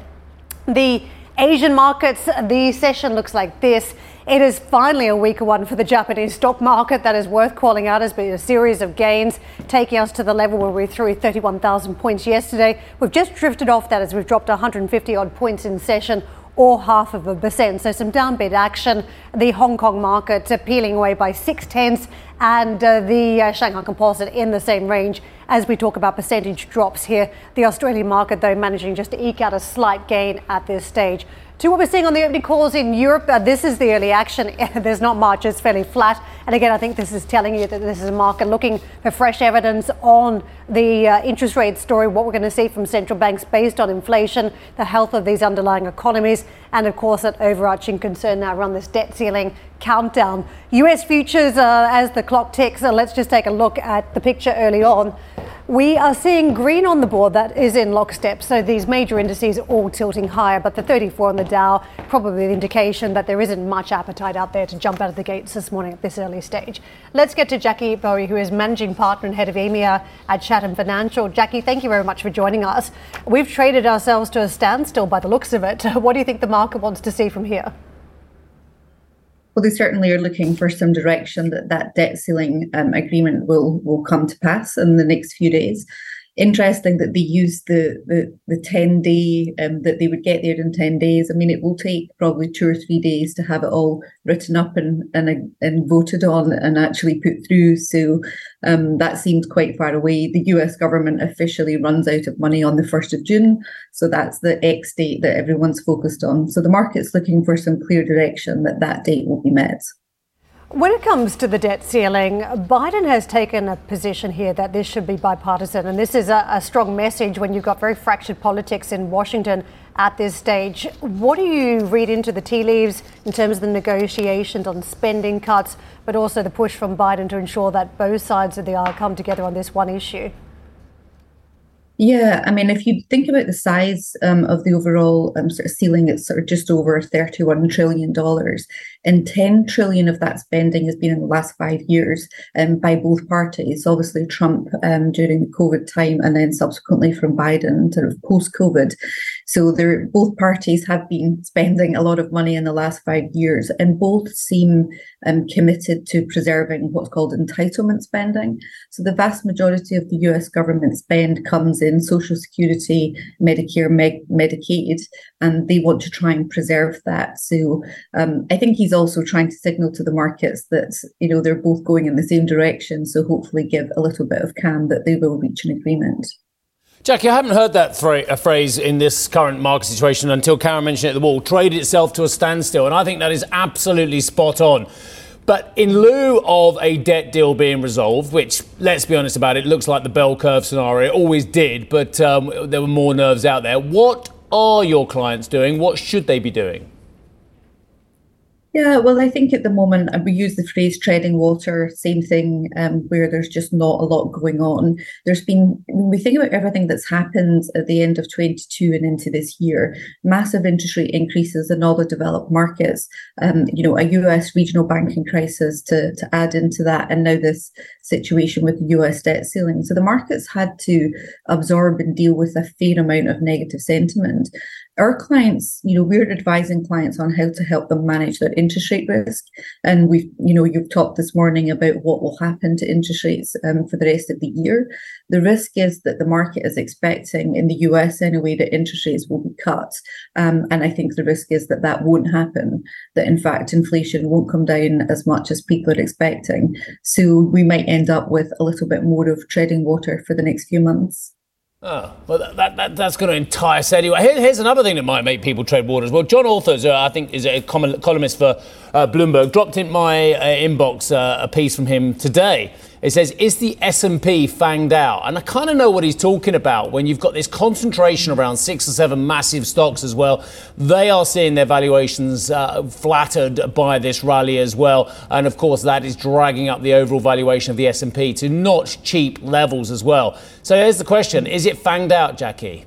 The 0.66 1.02
Asian 1.36 1.74
markets, 1.74 2.24
the 2.24 2.72
session 2.72 3.14
looks 3.14 3.34
like 3.34 3.60
this. 3.60 3.94
It 4.24 4.40
is 4.40 4.60
finally 4.60 5.08
a 5.08 5.16
weaker 5.16 5.44
one 5.44 5.64
for 5.64 5.74
the 5.74 5.82
Japanese 5.82 6.36
stock 6.36 6.60
market 6.60 7.02
that 7.02 7.16
is 7.16 7.26
worth 7.26 7.56
calling 7.56 7.88
out. 7.88 8.02
Has 8.02 8.12
been 8.12 8.32
a 8.32 8.38
series 8.38 8.80
of 8.80 8.94
gains 8.94 9.40
taking 9.66 9.98
us 9.98 10.12
to 10.12 10.22
the 10.22 10.32
level 10.32 10.58
where 10.58 10.70
we 10.70 10.86
threw 10.86 11.12
31,000 11.12 11.96
points 11.96 12.24
yesterday. 12.24 12.80
We've 13.00 13.10
just 13.10 13.34
drifted 13.34 13.68
off 13.68 13.88
that 13.88 14.00
as 14.00 14.14
we've 14.14 14.24
dropped 14.24 14.48
150 14.48 15.16
odd 15.16 15.34
points 15.34 15.64
in 15.64 15.76
session 15.80 16.22
or 16.54 16.82
half 16.82 17.14
of 17.14 17.26
a 17.26 17.34
percent. 17.34 17.80
So 17.80 17.90
some 17.90 18.12
downbeat 18.12 18.52
action. 18.52 19.04
The 19.34 19.50
Hong 19.50 19.76
Kong 19.76 20.00
market 20.00 20.52
peeling 20.64 20.94
away 20.94 21.14
by 21.14 21.32
six 21.32 21.66
tenths, 21.66 22.06
and 22.40 22.82
uh, 22.84 23.00
the 23.00 23.42
uh, 23.42 23.52
Shanghai 23.52 23.82
Composite 23.82 24.32
in 24.32 24.52
the 24.52 24.60
same 24.60 24.86
range 24.86 25.20
as 25.48 25.66
we 25.66 25.76
talk 25.76 25.96
about 25.96 26.14
percentage 26.14 26.68
drops 26.68 27.04
here. 27.04 27.28
The 27.56 27.64
Australian 27.64 28.06
market, 28.06 28.40
though, 28.40 28.54
managing 28.54 28.94
just 28.94 29.10
to 29.10 29.26
eke 29.26 29.40
out 29.40 29.52
a 29.52 29.60
slight 29.60 30.06
gain 30.06 30.42
at 30.48 30.68
this 30.68 30.86
stage 30.86 31.26
to 31.62 31.70
what 31.70 31.78
we're 31.78 31.86
seeing 31.86 32.06
on 32.06 32.12
the 32.12 32.24
opening 32.24 32.42
calls 32.42 32.74
in 32.74 32.92
Europe. 32.92 33.24
Uh, 33.28 33.38
this 33.38 33.62
is 33.62 33.78
the 33.78 33.92
early 33.92 34.10
action. 34.10 34.52
There's 34.82 35.00
not 35.00 35.16
much, 35.16 35.44
it's 35.44 35.60
fairly 35.60 35.84
flat. 35.84 36.20
And 36.44 36.56
again, 36.56 36.72
I 36.72 36.76
think 36.76 36.96
this 36.96 37.12
is 37.12 37.24
telling 37.24 37.54
you 37.54 37.68
that 37.68 37.80
this 37.80 38.02
is 38.02 38.08
a 38.08 38.12
market 38.12 38.48
looking 38.48 38.80
for 39.00 39.12
fresh 39.12 39.40
evidence 39.40 39.88
on 40.00 40.42
the 40.68 41.06
uh, 41.06 41.22
interest 41.22 41.54
rate 41.54 41.78
story, 41.78 42.08
what 42.08 42.26
we're 42.26 42.32
going 42.32 42.42
to 42.42 42.50
see 42.50 42.66
from 42.66 42.84
central 42.84 43.16
banks 43.16 43.44
based 43.44 43.78
on 43.78 43.90
inflation, 43.90 44.52
the 44.76 44.84
health 44.84 45.14
of 45.14 45.24
these 45.24 45.40
underlying 45.40 45.86
economies, 45.86 46.46
and 46.72 46.88
of 46.88 46.96
course, 46.96 47.22
that 47.22 47.40
overarching 47.40 47.96
concern 47.96 48.40
now 48.40 48.56
around 48.56 48.72
this 48.72 48.88
debt 48.88 49.14
ceiling 49.14 49.54
countdown. 49.82 50.46
US 50.70 51.04
futures, 51.04 51.58
uh, 51.58 51.88
as 51.90 52.12
the 52.12 52.22
clock 52.22 52.52
ticks, 52.54 52.82
uh, 52.82 52.92
let's 52.92 53.12
just 53.12 53.28
take 53.28 53.46
a 53.46 53.50
look 53.50 53.78
at 53.78 54.14
the 54.14 54.20
picture 54.20 54.54
early 54.56 54.82
on. 54.82 55.14
We 55.68 55.96
are 55.96 56.14
seeing 56.14 56.54
green 56.54 56.86
on 56.86 57.00
the 57.00 57.06
board 57.06 57.32
that 57.34 57.56
is 57.56 57.76
in 57.76 57.92
lockstep. 57.92 58.42
So 58.42 58.62
these 58.62 58.86
major 58.86 59.18
indices 59.18 59.58
are 59.58 59.66
all 59.68 59.90
tilting 59.90 60.28
higher, 60.28 60.60
but 60.60 60.74
the 60.74 60.82
34 60.82 61.28
on 61.28 61.36
the 61.36 61.44
Dow 61.44 61.84
probably 62.08 62.48
the 62.48 62.52
indication 62.52 63.14
that 63.14 63.26
there 63.26 63.40
isn't 63.40 63.68
much 63.68 63.92
appetite 63.92 64.34
out 64.34 64.52
there 64.52 64.66
to 64.66 64.76
jump 64.76 65.00
out 65.00 65.08
of 65.08 65.16
the 65.16 65.22
gates 65.22 65.54
this 65.54 65.70
morning 65.70 65.92
at 65.92 66.02
this 66.02 66.18
early 66.18 66.40
stage. 66.40 66.80
Let's 67.12 67.34
get 67.34 67.48
to 67.50 67.58
Jackie 67.58 67.94
Bowie, 67.94 68.26
who 68.26 68.36
is 68.36 68.50
managing 68.50 68.94
partner 68.94 69.28
and 69.28 69.36
head 69.36 69.48
of 69.48 69.54
EMEA 69.54 70.04
at 70.28 70.42
Chatham 70.42 70.74
Financial. 70.74 71.28
Jackie, 71.28 71.60
thank 71.60 71.82
you 71.82 71.88
very 71.88 72.04
much 72.04 72.22
for 72.22 72.30
joining 72.30 72.64
us. 72.64 72.90
We've 73.24 73.48
traded 73.48 73.86
ourselves 73.86 74.30
to 74.30 74.40
a 74.42 74.48
standstill 74.48 75.06
by 75.06 75.20
the 75.20 75.28
looks 75.28 75.52
of 75.52 75.62
it. 75.64 75.84
What 75.94 76.14
do 76.14 76.18
you 76.18 76.24
think 76.24 76.40
the 76.40 76.46
market 76.46 76.78
wants 76.78 77.00
to 77.02 77.12
see 77.12 77.28
from 77.28 77.44
here? 77.44 77.72
Well, 79.54 79.62
they 79.62 79.70
certainly 79.70 80.10
are 80.12 80.20
looking 80.20 80.56
for 80.56 80.70
some 80.70 80.92
direction 80.92 81.50
that 81.50 81.68
that 81.68 81.94
debt 81.94 82.18
ceiling 82.18 82.70
um, 82.74 82.94
agreement 82.94 83.46
will 83.46 83.80
will 83.80 84.02
come 84.02 84.26
to 84.26 84.38
pass 84.38 84.78
in 84.78 84.96
the 84.96 85.04
next 85.04 85.34
few 85.34 85.50
days 85.50 85.86
interesting 86.36 86.96
that 86.96 87.12
they 87.12 87.20
used 87.20 87.66
the 87.66 88.02
the, 88.06 88.36
the 88.48 88.60
10 88.60 89.02
day 89.02 89.54
um, 89.62 89.82
that 89.82 89.98
they 89.98 90.08
would 90.08 90.22
get 90.22 90.42
there 90.42 90.54
in 90.54 90.72
10 90.72 90.98
days. 90.98 91.30
I 91.30 91.36
mean 91.36 91.50
it 91.50 91.62
will 91.62 91.76
take 91.76 92.08
probably 92.18 92.50
two 92.50 92.68
or 92.68 92.74
three 92.74 93.00
days 93.00 93.34
to 93.34 93.42
have 93.42 93.62
it 93.62 93.72
all 93.72 94.02
written 94.24 94.56
up 94.56 94.76
and 94.76 95.04
and, 95.14 95.50
and 95.60 95.88
voted 95.88 96.24
on 96.24 96.52
and 96.52 96.78
actually 96.78 97.20
put 97.20 97.46
through. 97.46 97.76
So 97.76 98.20
um, 98.64 98.98
that 98.98 99.18
seems 99.18 99.46
quite 99.46 99.76
far 99.76 99.94
away. 99.94 100.30
The 100.32 100.40
us 100.52 100.76
government 100.76 101.22
officially 101.22 101.76
runs 101.76 102.08
out 102.08 102.26
of 102.26 102.38
money 102.40 102.62
on 102.62 102.76
the 102.76 102.82
1st 102.82 103.12
of 103.12 103.24
june. 103.24 103.62
So 103.92 104.08
that's 104.08 104.40
the 104.40 104.62
x 104.64 104.94
date 104.94 105.22
that 105.22 105.36
everyone's 105.36 105.82
focused 105.82 106.24
on. 106.24 106.48
So 106.48 106.62
the 106.62 106.68
market's 106.68 107.14
looking 107.14 107.44
for 107.44 107.56
some 107.56 107.80
clear 107.86 108.04
direction 108.04 108.62
that 108.62 108.80
that 108.80 109.04
date 109.04 109.26
will 109.26 109.42
be 109.42 109.50
met 109.50 109.82
when 110.72 110.90
it 110.90 111.02
comes 111.02 111.36
to 111.36 111.46
the 111.46 111.58
debt 111.58 111.84
ceiling, 111.84 112.40
Biden 112.40 113.06
has 113.06 113.26
taken 113.26 113.68
a 113.68 113.76
position 113.76 114.30
here 114.30 114.54
that 114.54 114.72
this 114.72 114.86
should 114.86 115.06
be 115.06 115.16
bipartisan. 115.16 115.86
And 115.86 115.98
this 115.98 116.14
is 116.14 116.30
a, 116.30 116.46
a, 116.48 116.62
strong 116.62 116.96
message 116.96 117.38
when 117.38 117.52
you've 117.52 117.64
got 117.64 117.78
very 117.78 117.94
fractured 117.94 118.40
politics 118.40 118.90
in 118.90 119.10
Washington 119.10 119.64
at 119.96 120.16
this 120.16 120.34
stage. 120.34 120.86
What 121.00 121.36
do 121.36 121.44
you 121.44 121.84
read 121.84 122.08
into 122.08 122.32
the 122.32 122.40
tea 122.40 122.62
leaves 122.62 123.02
in 123.26 123.32
terms 123.32 123.58
of 123.58 123.60
the 123.60 123.66
negotiations 123.66 124.66
on 124.66 124.82
spending 124.82 125.40
cuts, 125.40 125.76
but 126.06 126.16
also 126.16 126.42
the 126.42 126.48
push 126.48 126.74
from 126.74 126.96
Biden 126.96 127.28
to 127.28 127.36
ensure 127.36 127.70
that 127.70 127.98
both 127.98 128.22
sides 128.22 128.56
of 128.56 128.64
the 128.64 128.74
aisle 128.74 128.94
come 128.94 129.14
together 129.14 129.42
on 129.42 129.52
this 129.52 129.74
one 129.74 129.90
issue? 129.90 130.30
Yeah, 132.04 132.42
I 132.44 132.50
mean, 132.50 132.68
if 132.68 132.84
you 132.84 133.00
think 133.10 133.28
about 133.28 133.46
the 133.46 133.52
size 133.52 134.16
um, 134.22 134.42
of 134.46 134.64
the 134.64 134.74
overall 134.74 135.32
um, 135.38 135.48
sort 135.48 135.66
of 135.66 135.70
ceiling, 135.70 136.08
it's 136.08 136.26
sort 136.26 136.40
of 136.40 136.46
just 136.46 136.68
over 136.68 137.00
$31 137.00 137.70
trillion. 137.70 138.12
And 139.04 139.24
10 139.24 139.66
trillion 139.68 140.08
of 140.08 140.18
that 140.18 140.40
spending 140.40 140.86
has 140.86 140.96
been 140.96 141.12
in 141.12 141.20
the 141.20 141.26
last 141.26 141.56
five 141.56 141.80
years 141.86 142.28
um, 142.58 142.80
by 142.80 142.96
both 142.96 143.28
parties. 143.28 143.86
Obviously, 143.86 144.26
Trump 144.26 144.66
um, 144.82 145.12
during 145.12 145.42
the 145.42 145.52
COVID 145.56 145.86
time, 145.94 146.18
and 146.22 146.34
then 146.34 146.52
subsequently 146.52 147.12
from 147.12 147.36
Biden, 147.36 147.94
sort 147.94 148.08
of 148.08 148.20
post 148.22 148.52
COVID. 148.58 148.96
So 149.46 149.72
there, 149.72 150.06
both 150.06 150.36
parties 150.36 150.86
have 150.86 151.08
been 151.08 151.42
spending 151.44 151.94
a 151.94 152.02
lot 152.02 152.18
of 152.18 152.32
money 152.32 152.54
in 152.54 152.64
the 152.64 152.72
last 152.72 153.02
five 153.04 153.24
years, 153.32 153.70
and 153.78 153.98
both 153.98 154.28
seem 154.34 154.88
um, 155.26 155.46
committed 155.48 156.06
to 156.08 156.26
preserving 156.26 156.92
what's 156.92 157.08
called 157.08 157.32
entitlement 157.32 158.00
spending. 158.00 158.60
So 158.90 159.02
the 159.02 159.14
vast 159.14 159.44
majority 159.44 159.96
of 159.96 160.08
the 160.08 160.16
US 160.28 160.48
government 160.48 160.96
spend 160.98 161.44
comes 161.44 161.82
in 161.82 162.00
Social 162.00 162.36
Security, 162.36 163.14
Medicare, 163.40 163.90
Med- 163.90 164.26
Medicaid, 164.30 165.00
and 165.40 165.68
they 165.68 165.80
want 165.80 166.00
to 166.02 166.10
try 166.10 166.32
and 166.32 166.48
preserve 166.50 167.00
that. 167.04 167.38
So 167.38 167.82
um, 168.14 168.46
I 168.50 168.56
think 168.56 168.76
he's 168.76 168.92
also 168.92 169.22
trying 169.24 169.48
to 169.48 169.56
signal 169.56 169.92
to 169.92 170.02
the 170.02 170.12
markets 170.12 170.66
that 170.70 170.94
you 171.20 171.28
know 171.28 171.40
they're 171.40 171.54
both 171.54 171.84
going 171.84 172.06
in 172.06 172.16
the 172.16 172.22
same 172.22 172.46
direction. 172.46 173.06
So 173.06 173.24
hopefully 173.24 173.64
give 173.64 173.90
a 173.96 174.00
little 174.00 174.26
bit 174.26 174.42
of 174.42 174.54
calm 174.60 174.88
that 174.88 175.04
they 175.04 175.16
will 175.16 175.38
reach 175.38 175.64
an 175.64 175.72
agreement. 175.72 176.26
Jackie, 177.04 177.28
I 177.28 177.34
haven't 177.34 177.56
heard 177.56 177.72
that 177.72 177.96
thra- 177.96 178.36
phrase 178.36 178.78
in 178.78 178.98
this 178.98 179.26
current 179.26 179.58
market 179.58 179.86
situation 179.86 180.30
until 180.30 180.56
Karen 180.56 180.84
mentioned 180.84 181.06
it 181.06 181.10
at 181.10 181.14
the 181.14 181.20
wall. 181.20 181.40
Trade 181.40 181.74
itself 181.74 182.12
to 182.12 182.22
a 182.22 182.28
standstill, 182.28 182.86
and 182.86 182.94
I 182.94 183.02
think 183.02 183.18
that 183.18 183.32
is 183.32 183.44
absolutely 183.50 184.20
spot 184.20 184.60
on. 184.60 184.86
But 185.44 185.72
in 185.74 185.98
lieu 185.98 186.40
of 186.44 186.78
a 186.80 186.98
debt 186.98 187.32
deal 187.32 187.54
being 187.54 187.82
resolved, 187.82 188.32
which, 188.32 188.62
let's 188.78 189.04
be 189.04 189.16
honest 189.16 189.34
about 189.34 189.56
it, 189.56 189.66
looks 189.66 189.88
like 189.88 190.04
the 190.04 190.10
bell 190.10 190.36
curve 190.36 190.64
scenario, 190.64 191.08
it 191.08 191.12
always 191.12 191.44
did, 191.44 191.88
but 191.88 192.20
um, 192.20 192.52
there 192.70 192.80
were 192.80 192.86
more 192.86 193.16
nerves 193.16 193.44
out 193.44 193.64
there. 193.64 193.80
What 193.80 194.28
are 194.52 194.84
your 194.84 195.04
clients 195.04 195.48
doing? 195.48 195.80
What 195.80 195.98
should 195.98 196.28
they 196.28 196.38
be 196.38 196.52
doing? 196.52 196.88
Yeah, 198.74 198.96
well, 198.96 199.20
I 199.20 199.28
think 199.28 199.52
at 199.52 199.64
the 199.64 199.70
moment 199.70 200.14
uh, 200.14 200.20
we 200.24 200.32
use 200.32 200.56
the 200.56 200.66
phrase 200.66 200.98
treading 200.98 201.36
water, 201.36 201.90
same 201.94 202.22
thing, 202.22 202.70
um, 202.76 203.04
where 203.08 203.28
there's 203.28 203.48
just 203.48 203.70
not 203.70 204.00
a 204.00 204.04
lot 204.04 204.32
going 204.32 204.62
on. 204.62 204.96
There's 205.26 205.44
been, 205.44 205.82
when 205.88 206.08
we 206.08 206.16
think 206.16 206.38
about 206.38 206.52
everything 206.52 206.86
that's 206.86 207.08
happened 207.08 207.64
at 207.74 207.86
the 207.86 208.00
end 208.00 208.18
of 208.18 208.32
22 208.32 208.92
and 208.94 209.04
into 209.04 209.30
this 209.30 209.60
year, 209.60 209.94
massive 210.24 210.64
interest 210.64 210.96
rate 210.96 211.10
increases 211.10 211.70
in 211.70 211.82
all 211.82 211.94
the 211.94 212.06
developed 212.06 212.50
markets, 212.50 213.08
um, 213.42 213.66
you 213.74 213.82
know, 213.82 213.98
a 213.98 214.04
US 214.04 214.56
regional 214.56 214.86
banking 214.86 215.26
crisis 215.26 215.82
to, 215.82 216.14
to 216.14 216.34
add 216.34 216.54
into 216.54 216.82
that, 216.82 217.10
and 217.10 217.24
now 217.24 217.36
this 217.36 217.70
situation 218.00 218.64
with 218.64 218.78
the 218.80 218.96
US 218.96 219.20
debt 219.20 219.44
ceiling. 219.44 219.82
So 219.82 219.92
the 219.92 220.00
markets 220.00 220.48
had 220.50 220.78
to 220.80 221.12
absorb 221.46 222.00
and 222.00 222.16
deal 222.16 222.34
with 222.34 222.56
a 222.56 222.64
fair 222.78 222.98
amount 222.98 223.28
of 223.28 223.42
negative 223.42 223.82
sentiment 223.82 224.48
our 224.98 225.16
clients, 225.16 225.80
you 225.84 225.96
know, 225.96 226.04
we're 226.04 226.30
advising 226.30 226.84
clients 226.84 227.18
on 227.18 227.32
how 227.32 227.48
to 227.54 227.64
help 227.64 227.88
them 227.88 228.04
manage 228.04 228.38
their 228.38 228.52
interest 228.56 228.90
rate 228.90 229.08
risk. 229.08 229.44
And 229.82 230.08
we've, 230.08 230.28
you 230.38 230.52
know, 230.52 230.64
you've 230.64 230.90
talked 230.90 231.16
this 231.16 231.34
morning 231.34 231.70
about 231.70 231.96
what 232.02 232.22
will 232.22 232.36
happen 232.38 232.76
to 232.76 232.90
interest 232.90 233.24
rates 233.24 233.56
um, 233.64 233.88
for 233.88 233.96
the 233.96 234.04
rest 234.04 234.30
of 234.30 234.40
the 234.40 234.52
year. 234.54 234.90
The 235.30 235.40
risk 235.40 235.72
is 235.76 236.02
that 236.02 236.18
the 236.18 236.26
market 236.26 236.66
is 236.66 236.76
expecting, 236.76 237.56
in 237.56 237.68
the 237.68 237.76
US 237.90 238.20
anyway, 238.20 238.54
that 238.56 238.74
interest 238.74 239.06
rates 239.06 239.26
will 239.30 239.42
be 239.42 239.54
cut. 239.64 239.92
Um, 240.36 240.66
and 240.70 240.84
I 240.84 240.90
think 240.90 241.14
the 241.14 241.24
risk 241.24 241.46
is 241.50 241.68
that 241.68 241.82
that 241.82 242.02
won't 242.02 242.30
happen, 242.30 242.82
that 243.14 243.26
in 243.26 243.38
fact 243.38 243.72
inflation 243.72 244.28
won't 244.28 244.50
come 244.50 244.66
down 244.66 245.02
as 245.10 245.26
much 245.26 245.50
as 245.50 245.62
people 245.62 245.94
are 245.94 246.00
expecting. 246.00 246.76
So 247.02 247.40
we 247.40 247.62
might 247.62 247.88
end 247.88 248.10
up 248.10 248.30
with 248.30 248.52
a 248.60 248.64
little 248.64 248.86
bit 248.86 249.04
more 249.04 249.28
of 249.28 249.48
treading 249.48 249.84
water 249.84 250.22
for 250.26 250.34
the 250.34 250.42
next 250.42 250.66
few 250.68 250.80
months. 250.80 251.34
Oh, 251.84 252.14
well, 252.28 252.38
that, 252.38 252.54
that, 252.54 252.76
that, 252.76 252.94
that's 252.94 253.16
going 253.16 253.28
to 253.28 253.34
entice 253.34 253.92
anyway. 253.92 254.20
Here, 254.20 254.40
here's 254.40 254.60
another 254.60 254.84
thing 254.84 254.94
that 254.94 255.02
might 255.02 255.22
make 255.22 255.42
people 255.42 255.64
tread 255.64 255.88
waters. 255.88 256.12
Well, 256.12 256.22
John 256.22 256.44
Authers, 256.44 256.88
uh, 256.88 256.96
I 256.96 257.08
think, 257.08 257.34
is 257.34 257.44
a 257.44 257.60
columnist 257.60 258.38
for 258.38 258.62
uh, 258.94 259.08
Bloomberg, 259.08 259.50
dropped 259.50 259.76
in 259.76 259.90
my 259.90 260.34
uh, 260.34 260.44
inbox 260.44 261.10
uh, 261.10 261.42
a 261.42 261.48
piece 261.48 261.74
from 261.74 261.86
him 261.86 262.14
today 262.14 262.72
it 263.02 263.12
says, 263.12 263.32
"Is 263.32 263.56
the 263.56 263.76
S&P 263.82 264.46
fanged 264.46 264.92
out?" 264.92 265.22
And 265.26 265.36
I 265.36 265.40
kind 265.40 265.68
of 265.68 265.76
know 265.76 265.90
what 265.90 266.04
he's 266.04 266.16
talking 266.16 266.54
about. 266.54 266.92
When 266.92 267.06
you've 267.06 267.18
got 267.18 267.34
this 267.34 267.46
concentration 267.46 268.32
around 268.32 268.56
six 268.56 268.88
or 268.88 268.92
seven 268.92 269.26
massive 269.26 269.66
stocks 269.66 270.04
as 270.04 270.14
well, 270.14 270.44
they 270.78 271.10
are 271.10 271.26
seeing 271.26 271.54
their 271.54 271.66
valuations 271.66 272.50
uh, 272.50 272.82
flattered 272.84 273.74
by 273.74 273.98
this 273.98 274.22
rally 274.22 274.58
as 274.58 274.76
well, 274.76 275.12
and 275.30 275.46
of 275.46 275.56
course 275.56 275.82
that 275.82 276.04
is 276.04 276.16
dragging 276.16 276.68
up 276.68 276.80
the 276.82 276.94
overall 276.94 277.20
valuation 277.20 277.72
of 277.72 277.76
the 277.76 277.88
S&P 277.88 278.32
to 278.34 278.48
not 278.48 278.96
cheap 279.02 279.38
levels 279.42 279.90
as 279.90 280.04
well. 280.04 280.38
So 280.62 280.76
here's 280.76 280.98
the 280.98 281.04
question: 281.04 281.46
Is 281.46 281.66
it 281.66 281.76
fanged 281.76 282.12
out, 282.12 282.38
Jackie? 282.38 282.86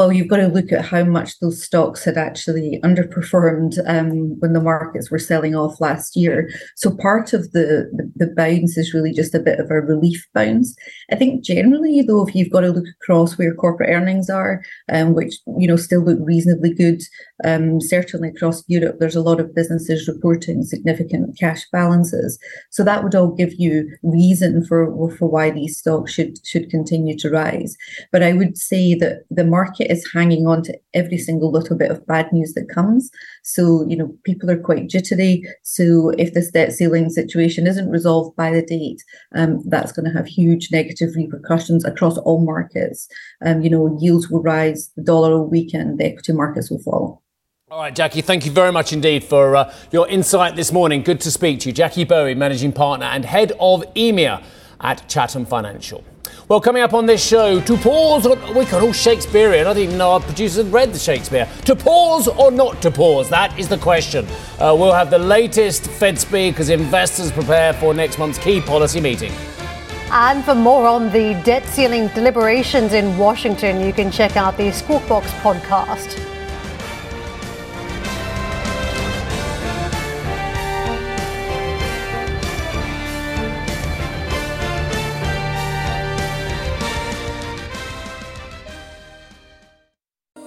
Well, 0.00 0.14
you've 0.14 0.28
got 0.28 0.38
to 0.38 0.48
look 0.48 0.72
at 0.72 0.82
how 0.82 1.04
much 1.04 1.38
those 1.40 1.62
stocks 1.62 2.04
had 2.04 2.16
actually 2.16 2.80
underperformed 2.82 3.78
um, 3.86 4.34
when 4.40 4.54
the 4.54 4.62
markets 4.62 5.10
were 5.10 5.18
selling 5.18 5.54
off 5.54 5.78
last 5.78 6.16
year. 6.16 6.48
So 6.74 6.96
part 6.96 7.34
of 7.34 7.52
the, 7.52 7.90
the, 7.92 8.10
the 8.16 8.32
bounce 8.34 8.78
is 8.78 8.94
really 8.94 9.12
just 9.12 9.34
a 9.34 9.40
bit 9.40 9.60
of 9.60 9.70
a 9.70 9.74
relief 9.74 10.26
bounce. 10.32 10.74
I 11.12 11.16
think 11.16 11.44
generally, 11.44 12.00
though, 12.00 12.26
if 12.26 12.34
you've 12.34 12.50
got 12.50 12.62
to 12.62 12.70
look 12.70 12.86
across 13.02 13.36
where 13.36 13.52
corporate 13.52 13.90
earnings 13.90 14.30
are, 14.30 14.62
um, 14.90 15.12
which 15.12 15.34
you 15.58 15.68
know 15.68 15.76
still 15.76 16.00
look 16.00 16.18
reasonably 16.22 16.72
good, 16.72 17.02
um, 17.44 17.78
certainly 17.82 18.30
across 18.30 18.64
Europe, 18.68 18.96
there's 19.00 19.16
a 19.16 19.20
lot 19.20 19.38
of 19.38 19.54
businesses 19.54 20.08
reporting 20.08 20.62
significant 20.62 21.38
cash 21.38 21.66
balances. 21.72 22.38
So 22.70 22.84
that 22.84 23.04
would 23.04 23.14
all 23.14 23.32
give 23.32 23.52
you 23.58 23.86
reason 24.02 24.64
for 24.64 25.10
for 25.18 25.28
why 25.28 25.50
these 25.50 25.76
stocks 25.76 26.14
should 26.14 26.38
should 26.46 26.70
continue 26.70 27.18
to 27.18 27.28
rise. 27.28 27.76
But 28.12 28.22
I 28.22 28.32
would 28.32 28.56
say 28.56 28.94
that 28.94 29.24
the 29.30 29.44
market 29.44 29.80
market 29.80 29.89
is 29.90 30.08
hanging 30.14 30.46
on 30.46 30.62
to 30.62 30.78
every 30.94 31.18
single 31.18 31.50
little 31.50 31.76
bit 31.76 31.90
of 31.90 32.06
bad 32.06 32.32
news 32.32 32.54
that 32.54 32.68
comes. 32.68 33.10
So, 33.42 33.84
you 33.88 33.96
know, 33.96 34.14
people 34.24 34.50
are 34.50 34.58
quite 34.58 34.88
jittery. 34.88 35.42
So, 35.62 36.10
if 36.18 36.32
this 36.32 36.50
debt 36.50 36.72
ceiling 36.72 37.10
situation 37.10 37.66
isn't 37.66 37.90
resolved 37.90 38.36
by 38.36 38.52
the 38.52 38.62
date, 38.62 39.02
um, 39.34 39.62
that's 39.66 39.92
going 39.92 40.06
to 40.06 40.16
have 40.16 40.26
huge 40.26 40.70
negative 40.72 41.10
repercussions 41.16 41.84
across 41.84 42.16
all 42.18 42.44
markets. 42.44 43.08
Um, 43.44 43.62
you 43.62 43.70
know, 43.70 43.98
yields 44.00 44.30
will 44.30 44.42
rise, 44.42 44.90
the 44.96 45.02
dollar 45.02 45.30
will 45.30 45.50
weaken, 45.50 45.96
the 45.96 46.06
equity 46.06 46.32
markets 46.32 46.70
will 46.70 46.82
fall. 46.82 47.22
All 47.70 47.78
right, 47.78 47.94
Jackie, 47.94 48.20
thank 48.20 48.44
you 48.44 48.50
very 48.50 48.72
much 48.72 48.92
indeed 48.92 49.22
for 49.22 49.54
uh, 49.54 49.72
your 49.92 50.08
insight 50.08 50.56
this 50.56 50.72
morning. 50.72 51.02
Good 51.02 51.20
to 51.20 51.30
speak 51.30 51.60
to 51.60 51.68
you. 51.68 51.72
Jackie 51.72 52.02
Bowie, 52.02 52.34
Managing 52.34 52.72
Partner 52.72 53.06
and 53.06 53.24
Head 53.24 53.52
of 53.60 53.82
EMEA 53.94 54.42
at 54.80 55.08
Chatham 55.08 55.46
Financial. 55.46 56.02
Well, 56.50 56.60
coming 56.60 56.82
up 56.82 56.94
on 56.94 57.06
this 57.06 57.24
show, 57.24 57.60
to 57.60 57.76
pause 57.76 58.26
or 58.26 58.34
we 58.54 58.64
got 58.64 58.82
all 58.82 58.92
Shakespearean. 58.92 59.68
I 59.68 59.72
didn't 59.72 59.84
even 59.84 59.98
know 59.98 60.10
our 60.10 60.20
producers 60.20 60.64
had 60.64 60.72
read 60.72 60.92
the 60.92 60.98
Shakespeare. 60.98 61.48
To 61.66 61.76
pause 61.76 62.26
or 62.26 62.50
not 62.50 62.82
to 62.82 62.90
pause? 62.90 63.28
That 63.28 63.56
is 63.56 63.68
the 63.68 63.78
question. 63.78 64.26
Uh, 64.58 64.74
we'll 64.76 64.92
have 64.92 65.10
the 65.10 65.18
latest 65.20 65.86
Fed 65.86 66.18
speak 66.18 66.58
as 66.58 66.68
investors 66.68 67.30
prepare 67.30 67.72
for 67.74 67.94
next 67.94 68.18
month's 68.18 68.38
key 68.38 68.60
policy 68.60 69.00
meeting. 69.00 69.30
And 70.10 70.44
for 70.44 70.56
more 70.56 70.88
on 70.88 71.12
the 71.12 71.40
debt 71.44 71.64
ceiling 71.68 72.08
deliberations 72.16 72.94
in 72.94 73.16
Washington, 73.16 73.80
you 73.80 73.92
can 73.92 74.10
check 74.10 74.36
out 74.36 74.56
the 74.56 74.72
Squawk 74.72 75.06
Box 75.06 75.30
podcast. 75.44 76.39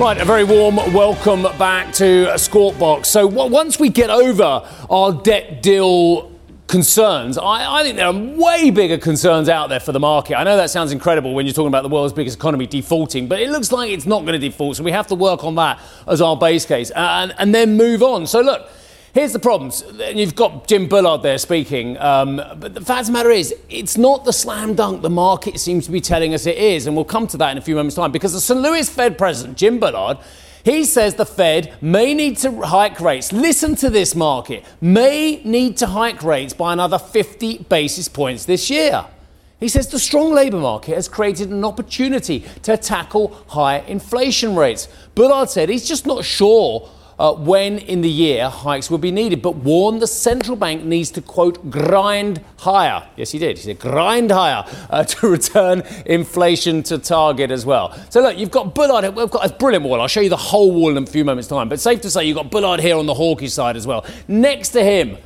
Right, 0.00 0.18
a 0.18 0.24
very 0.24 0.44
warm 0.44 0.76
welcome 0.94 1.42
back 1.58 1.92
to 1.96 2.38
Squawk 2.38 3.04
So 3.04 3.28
w- 3.28 3.52
once 3.52 3.78
we 3.78 3.90
get 3.90 4.08
over 4.08 4.66
our 4.88 5.12
debt 5.12 5.62
deal 5.62 6.32
concerns, 6.66 7.36
I, 7.36 7.80
I, 7.80 7.82
think 7.82 7.96
there 7.96 8.06
are 8.06 8.12
way 8.14 8.70
bigger 8.70 8.96
concerns 8.96 9.50
out 9.50 9.68
there 9.68 9.78
for 9.78 9.92
the 9.92 10.00
market. 10.00 10.38
I 10.38 10.44
know 10.44 10.56
that 10.56 10.70
sounds 10.70 10.90
incredible 10.90 11.34
when 11.34 11.44
you're 11.44 11.52
talking 11.52 11.68
about 11.68 11.82
the 11.82 11.90
world's 11.90 12.14
biggest 12.14 12.38
economy 12.38 12.66
defaulting, 12.66 13.28
but 13.28 13.42
it 13.42 13.50
looks 13.50 13.72
like 13.72 13.90
it's 13.90 14.06
not 14.06 14.20
going 14.20 14.32
to 14.32 14.38
default. 14.38 14.76
So 14.76 14.84
we 14.84 14.90
have 14.90 15.06
to 15.08 15.14
work 15.14 15.44
on 15.44 15.56
that 15.56 15.78
as 16.06 16.22
our 16.22 16.34
base 16.34 16.64
case 16.64 16.90
and, 16.92 17.34
and 17.36 17.54
then 17.54 17.76
move 17.76 18.02
on. 18.02 18.26
So 18.26 18.40
look. 18.40 18.70
Here's 19.12 19.32
the 19.32 19.40
problems. 19.40 19.82
You've 20.14 20.36
got 20.36 20.68
Jim 20.68 20.86
Bullard 20.86 21.22
there 21.22 21.38
speaking, 21.38 21.98
um, 21.98 22.36
but 22.36 22.74
the 22.74 22.80
fact 22.80 23.00
of 23.00 23.06
the 23.06 23.12
matter 23.12 23.30
is, 23.30 23.52
it's 23.68 23.98
not 23.98 24.24
the 24.24 24.32
slam 24.32 24.76
dunk 24.76 25.02
the 25.02 25.10
market 25.10 25.58
seems 25.58 25.86
to 25.86 25.90
be 25.90 26.00
telling 26.00 26.32
us 26.32 26.46
it 26.46 26.56
is, 26.56 26.86
and 26.86 26.94
we'll 26.94 27.04
come 27.04 27.26
to 27.26 27.36
that 27.38 27.50
in 27.50 27.58
a 27.58 27.60
few 27.60 27.74
moments' 27.74 27.96
time. 27.96 28.12
Because 28.12 28.32
the 28.32 28.40
St. 28.40 28.60
Louis 28.60 28.88
Fed 28.88 29.18
president, 29.18 29.58
Jim 29.58 29.80
Bullard, 29.80 30.18
he 30.64 30.84
says 30.84 31.16
the 31.16 31.26
Fed 31.26 31.74
may 31.80 32.14
need 32.14 32.36
to 32.38 32.52
hike 32.60 33.00
rates. 33.00 33.32
Listen 33.32 33.74
to 33.76 33.90
this 33.90 34.14
market. 34.14 34.64
May 34.80 35.42
need 35.42 35.76
to 35.78 35.88
hike 35.88 36.22
rates 36.22 36.52
by 36.52 36.72
another 36.72 36.98
50 36.98 37.64
basis 37.64 38.06
points 38.06 38.44
this 38.44 38.70
year. 38.70 39.06
He 39.58 39.66
says 39.66 39.88
the 39.88 39.98
strong 39.98 40.32
labour 40.32 40.60
market 40.60 40.94
has 40.94 41.08
created 41.08 41.50
an 41.50 41.64
opportunity 41.64 42.44
to 42.62 42.76
tackle 42.76 43.36
higher 43.48 43.84
inflation 43.88 44.54
rates. 44.54 44.88
Bullard 45.16 45.50
said 45.50 45.68
he's 45.68 45.88
just 45.88 46.06
not 46.06 46.24
sure 46.24 46.88
uh, 47.20 47.34
when 47.34 47.76
in 47.76 48.00
the 48.00 48.08
year 48.08 48.48
hikes 48.48 48.90
will 48.90 48.96
be 48.96 49.10
needed, 49.10 49.42
but 49.42 49.54
warned 49.54 50.00
the 50.00 50.06
central 50.06 50.56
bank 50.56 50.82
needs 50.82 51.10
to, 51.10 51.20
quote, 51.20 51.70
grind 51.70 52.42
higher. 52.56 53.06
Yes, 53.14 53.30
he 53.30 53.38
did. 53.38 53.58
He 53.58 53.64
said 53.64 53.78
grind 53.78 54.30
higher 54.30 54.64
uh, 54.88 55.04
to 55.04 55.28
return 55.28 55.82
inflation 56.06 56.82
to 56.84 56.96
target 56.96 57.50
as 57.50 57.66
well. 57.66 57.92
So, 58.08 58.22
look, 58.22 58.38
you've 58.38 58.50
got 58.50 58.74
Bullard. 58.74 59.14
We've 59.14 59.30
got 59.30 59.44
a 59.44 59.54
brilliant 59.54 59.84
wall. 59.84 60.00
I'll 60.00 60.08
show 60.08 60.22
you 60.22 60.30
the 60.30 60.36
whole 60.38 60.72
wall 60.72 60.96
in 60.96 61.02
a 61.02 61.06
few 61.06 61.26
moments' 61.26 61.46
time. 61.46 61.68
But 61.68 61.78
safe 61.78 62.00
to 62.00 62.10
say, 62.10 62.24
you've 62.24 62.38
got 62.38 62.50
Bullard 62.50 62.80
here 62.80 62.96
on 62.96 63.04
the 63.04 63.14
hawkish 63.14 63.52
side 63.52 63.76
as 63.76 63.86
well. 63.86 64.06
Next 64.26 64.70
to 64.70 64.82
him, 64.82 65.18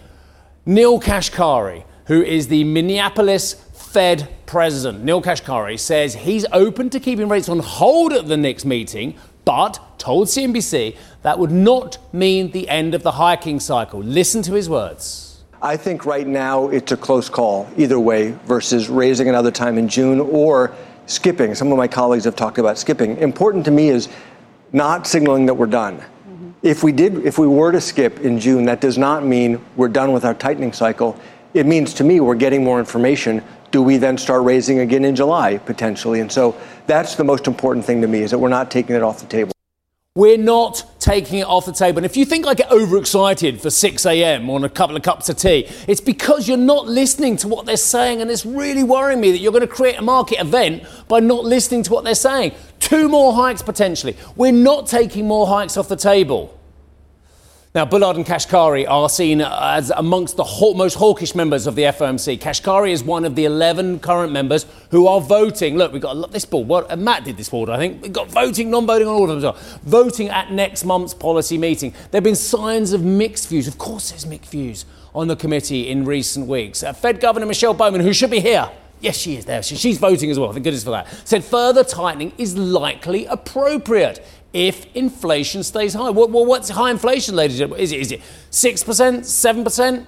Neel 0.66 1.00
Kashkari, 1.00 1.84
who 2.06 2.20
is 2.22 2.48
the 2.48 2.64
Minneapolis 2.64 3.54
Fed 3.72 4.28
president. 4.46 5.04
Neel 5.04 5.22
Kashkari 5.22 5.78
says 5.78 6.14
he's 6.14 6.44
open 6.50 6.90
to 6.90 6.98
keeping 6.98 7.28
rates 7.28 7.48
on 7.48 7.60
hold 7.60 8.12
at 8.12 8.26
the 8.26 8.36
next 8.36 8.64
meeting, 8.64 9.16
but 9.44 9.80
told 9.98 10.28
CNBC 10.28 10.96
that 11.22 11.38
would 11.38 11.50
not 11.50 11.98
mean 12.12 12.50
the 12.50 12.68
end 12.68 12.94
of 12.94 13.02
the 13.02 13.12
hiking 13.12 13.60
cycle. 13.60 14.00
Listen 14.00 14.42
to 14.42 14.52
his 14.52 14.68
words. 14.68 15.42
I 15.62 15.76
think 15.78 16.04
right 16.04 16.26
now 16.26 16.68
it's 16.68 16.92
a 16.92 16.96
close 16.96 17.30
call 17.30 17.66
either 17.78 17.98
way 17.98 18.32
versus 18.44 18.90
raising 18.90 19.28
another 19.30 19.50
time 19.50 19.78
in 19.78 19.88
June 19.88 20.20
or 20.20 20.74
skipping. 21.06 21.54
Some 21.54 21.72
of 21.72 21.78
my 21.78 21.88
colleagues 21.88 22.24
have 22.24 22.36
talked 22.36 22.58
about 22.58 22.78
skipping. 22.78 23.16
Important 23.16 23.64
to 23.64 23.70
me 23.70 23.88
is 23.88 24.08
not 24.72 25.06
signaling 25.06 25.46
that 25.46 25.54
we're 25.54 25.66
done. 25.66 25.96
Mm-hmm. 25.96 26.50
If 26.62 26.82
we 26.82 26.92
did, 26.92 27.24
if 27.24 27.38
we 27.38 27.46
were 27.46 27.72
to 27.72 27.80
skip 27.80 28.20
in 28.20 28.38
June, 28.38 28.64
that 28.66 28.80
does 28.80 28.98
not 28.98 29.24
mean 29.24 29.64
we're 29.76 29.88
done 29.88 30.12
with 30.12 30.24
our 30.24 30.34
tightening 30.34 30.72
cycle. 30.72 31.18
It 31.54 31.64
means 31.64 31.94
to 31.94 32.04
me 32.04 32.20
we're 32.20 32.34
getting 32.34 32.62
more 32.62 32.78
information. 32.78 33.42
Do 33.70 33.82
we 33.82 33.96
then 33.96 34.18
start 34.18 34.42
raising 34.42 34.80
again 34.80 35.04
in 35.04 35.16
July 35.16 35.58
potentially? 35.58 36.20
And 36.20 36.30
so 36.30 36.56
that's 36.86 37.14
the 37.14 37.24
most 37.24 37.46
important 37.46 37.84
thing 37.84 38.00
to 38.02 38.06
me 38.06 38.20
is 38.20 38.30
that 38.30 38.38
we're 38.38 38.48
not 38.48 38.70
taking 38.70 38.96
it 38.96 39.02
off 39.02 39.20
the 39.20 39.26
table. 39.26 39.52
We're 40.16 40.38
not 40.38 40.84
taking 41.00 41.40
it 41.40 41.46
off 41.46 41.66
the 41.66 41.72
table. 41.72 41.98
And 41.98 42.06
if 42.06 42.16
you 42.16 42.24
think 42.24 42.46
I 42.46 42.54
get 42.54 42.70
overexcited 42.70 43.60
for 43.60 43.68
6 43.68 44.06
a.m. 44.06 44.48
on 44.48 44.62
a 44.62 44.68
couple 44.68 44.94
of 44.94 45.02
cups 45.02 45.28
of 45.28 45.36
tea, 45.36 45.68
it's 45.88 46.00
because 46.00 46.46
you're 46.46 46.56
not 46.56 46.86
listening 46.86 47.36
to 47.38 47.48
what 47.48 47.66
they're 47.66 47.76
saying. 47.76 48.20
And 48.20 48.30
it's 48.30 48.46
really 48.46 48.84
worrying 48.84 49.20
me 49.20 49.32
that 49.32 49.38
you're 49.38 49.50
going 49.50 49.66
to 49.66 49.66
create 49.66 49.98
a 49.98 50.02
market 50.02 50.40
event 50.40 50.84
by 51.08 51.18
not 51.18 51.44
listening 51.44 51.82
to 51.82 51.92
what 51.92 52.04
they're 52.04 52.14
saying. 52.14 52.52
Two 52.78 53.08
more 53.08 53.32
hikes 53.32 53.60
potentially. 53.60 54.16
We're 54.36 54.52
not 54.52 54.86
taking 54.86 55.26
more 55.26 55.48
hikes 55.48 55.76
off 55.76 55.88
the 55.88 55.96
table. 55.96 56.56
Now, 57.74 57.84
Bullard 57.84 58.14
and 58.14 58.24
Kashkari 58.24 58.88
are 58.88 59.08
seen 59.08 59.40
as 59.40 59.90
amongst 59.90 60.36
the 60.36 60.44
most 60.76 60.94
hawkish 60.94 61.34
members 61.34 61.66
of 61.66 61.74
the 61.74 61.82
FOMC. 61.82 62.38
Kashkari 62.38 62.92
is 62.92 63.02
one 63.02 63.24
of 63.24 63.34
the 63.34 63.46
11 63.46 63.98
current 63.98 64.32
members 64.32 64.64
who 64.92 65.08
are 65.08 65.20
voting. 65.20 65.76
Look, 65.76 65.92
we've 65.92 66.00
got 66.00 66.30
this 66.30 66.44
board. 66.44 66.86
Uh, 66.88 66.94
Matt 66.94 67.24
did 67.24 67.36
this 67.36 67.48
board, 67.48 67.68
I 67.68 67.78
think. 67.78 68.00
We've 68.00 68.12
got 68.12 68.30
voting, 68.30 68.70
non 68.70 68.86
voting 68.86 69.08
on 69.08 69.14
all 69.14 69.28
of 69.28 69.40
them. 69.40 69.56
Voting 69.82 70.28
at 70.28 70.52
next 70.52 70.84
month's 70.84 71.14
policy 71.14 71.58
meeting. 71.58 71.90
There 72.12 72.18
have 72.18 72.22
been 72.22 72.36
signs 72.36 72.92
of 72.92 73.02
mixed 73.02 73.48
views. 73.48 73.66
Of 73.66 73.76
course, 73.76 74.10
there's 74.10 74.24
mixed 74.24 74.52
views 74.52 74.84
on 75.12 75.26
the 75.26 75.34
committee 75.34 75.90
in 75.90 76.04
recent 76.04 76.46
weeks. 76.46 76.84
Uh, 76.84 76.92
Fed 76.92 77.18
Governor 77.18 77.46
Michelle 77.46 77.74
Bowman, 77.74 78.02
who 78.02 78.12
should 78.12 78.30
be 78.30 78.38
here, 78.38 78.70
Yes, 79.00 79.16
she 79.18 79.36
is 79.36 79.44
there. 79.44 79.62
she's 79.62 79.98
voting 79.98 80.30
as 80.30 80.38
well. 80.38 80.52
Thank 80.52 80.64
goodness 80.64 80.84
for 80.84 80.92
that. 80.92 81.08
Said 81.24 81.44
further 81.44 81.82
tightening 81.84 82.32
is 82.38 82.56
likely 82.56 83.26
appropriate 83.26 84.24
if 84.54 84.87
inflation 84.94 85.62
stays 85.64 85.92
high. 85.92 86.11
Well, 86.11 86.46
what's 86.46 86.70
high 86.70 86.92
inflation, 86.92 87.34
ladies 87.34 87.61
and 87.61 87.70
gentlemen? 87.70 87.82
Is 87.82 87.92
it, 87.92 88.00
is 88.00 88.12
it 88.12 88.20
6%, 88.50 89.20
7%? 89.20 90.06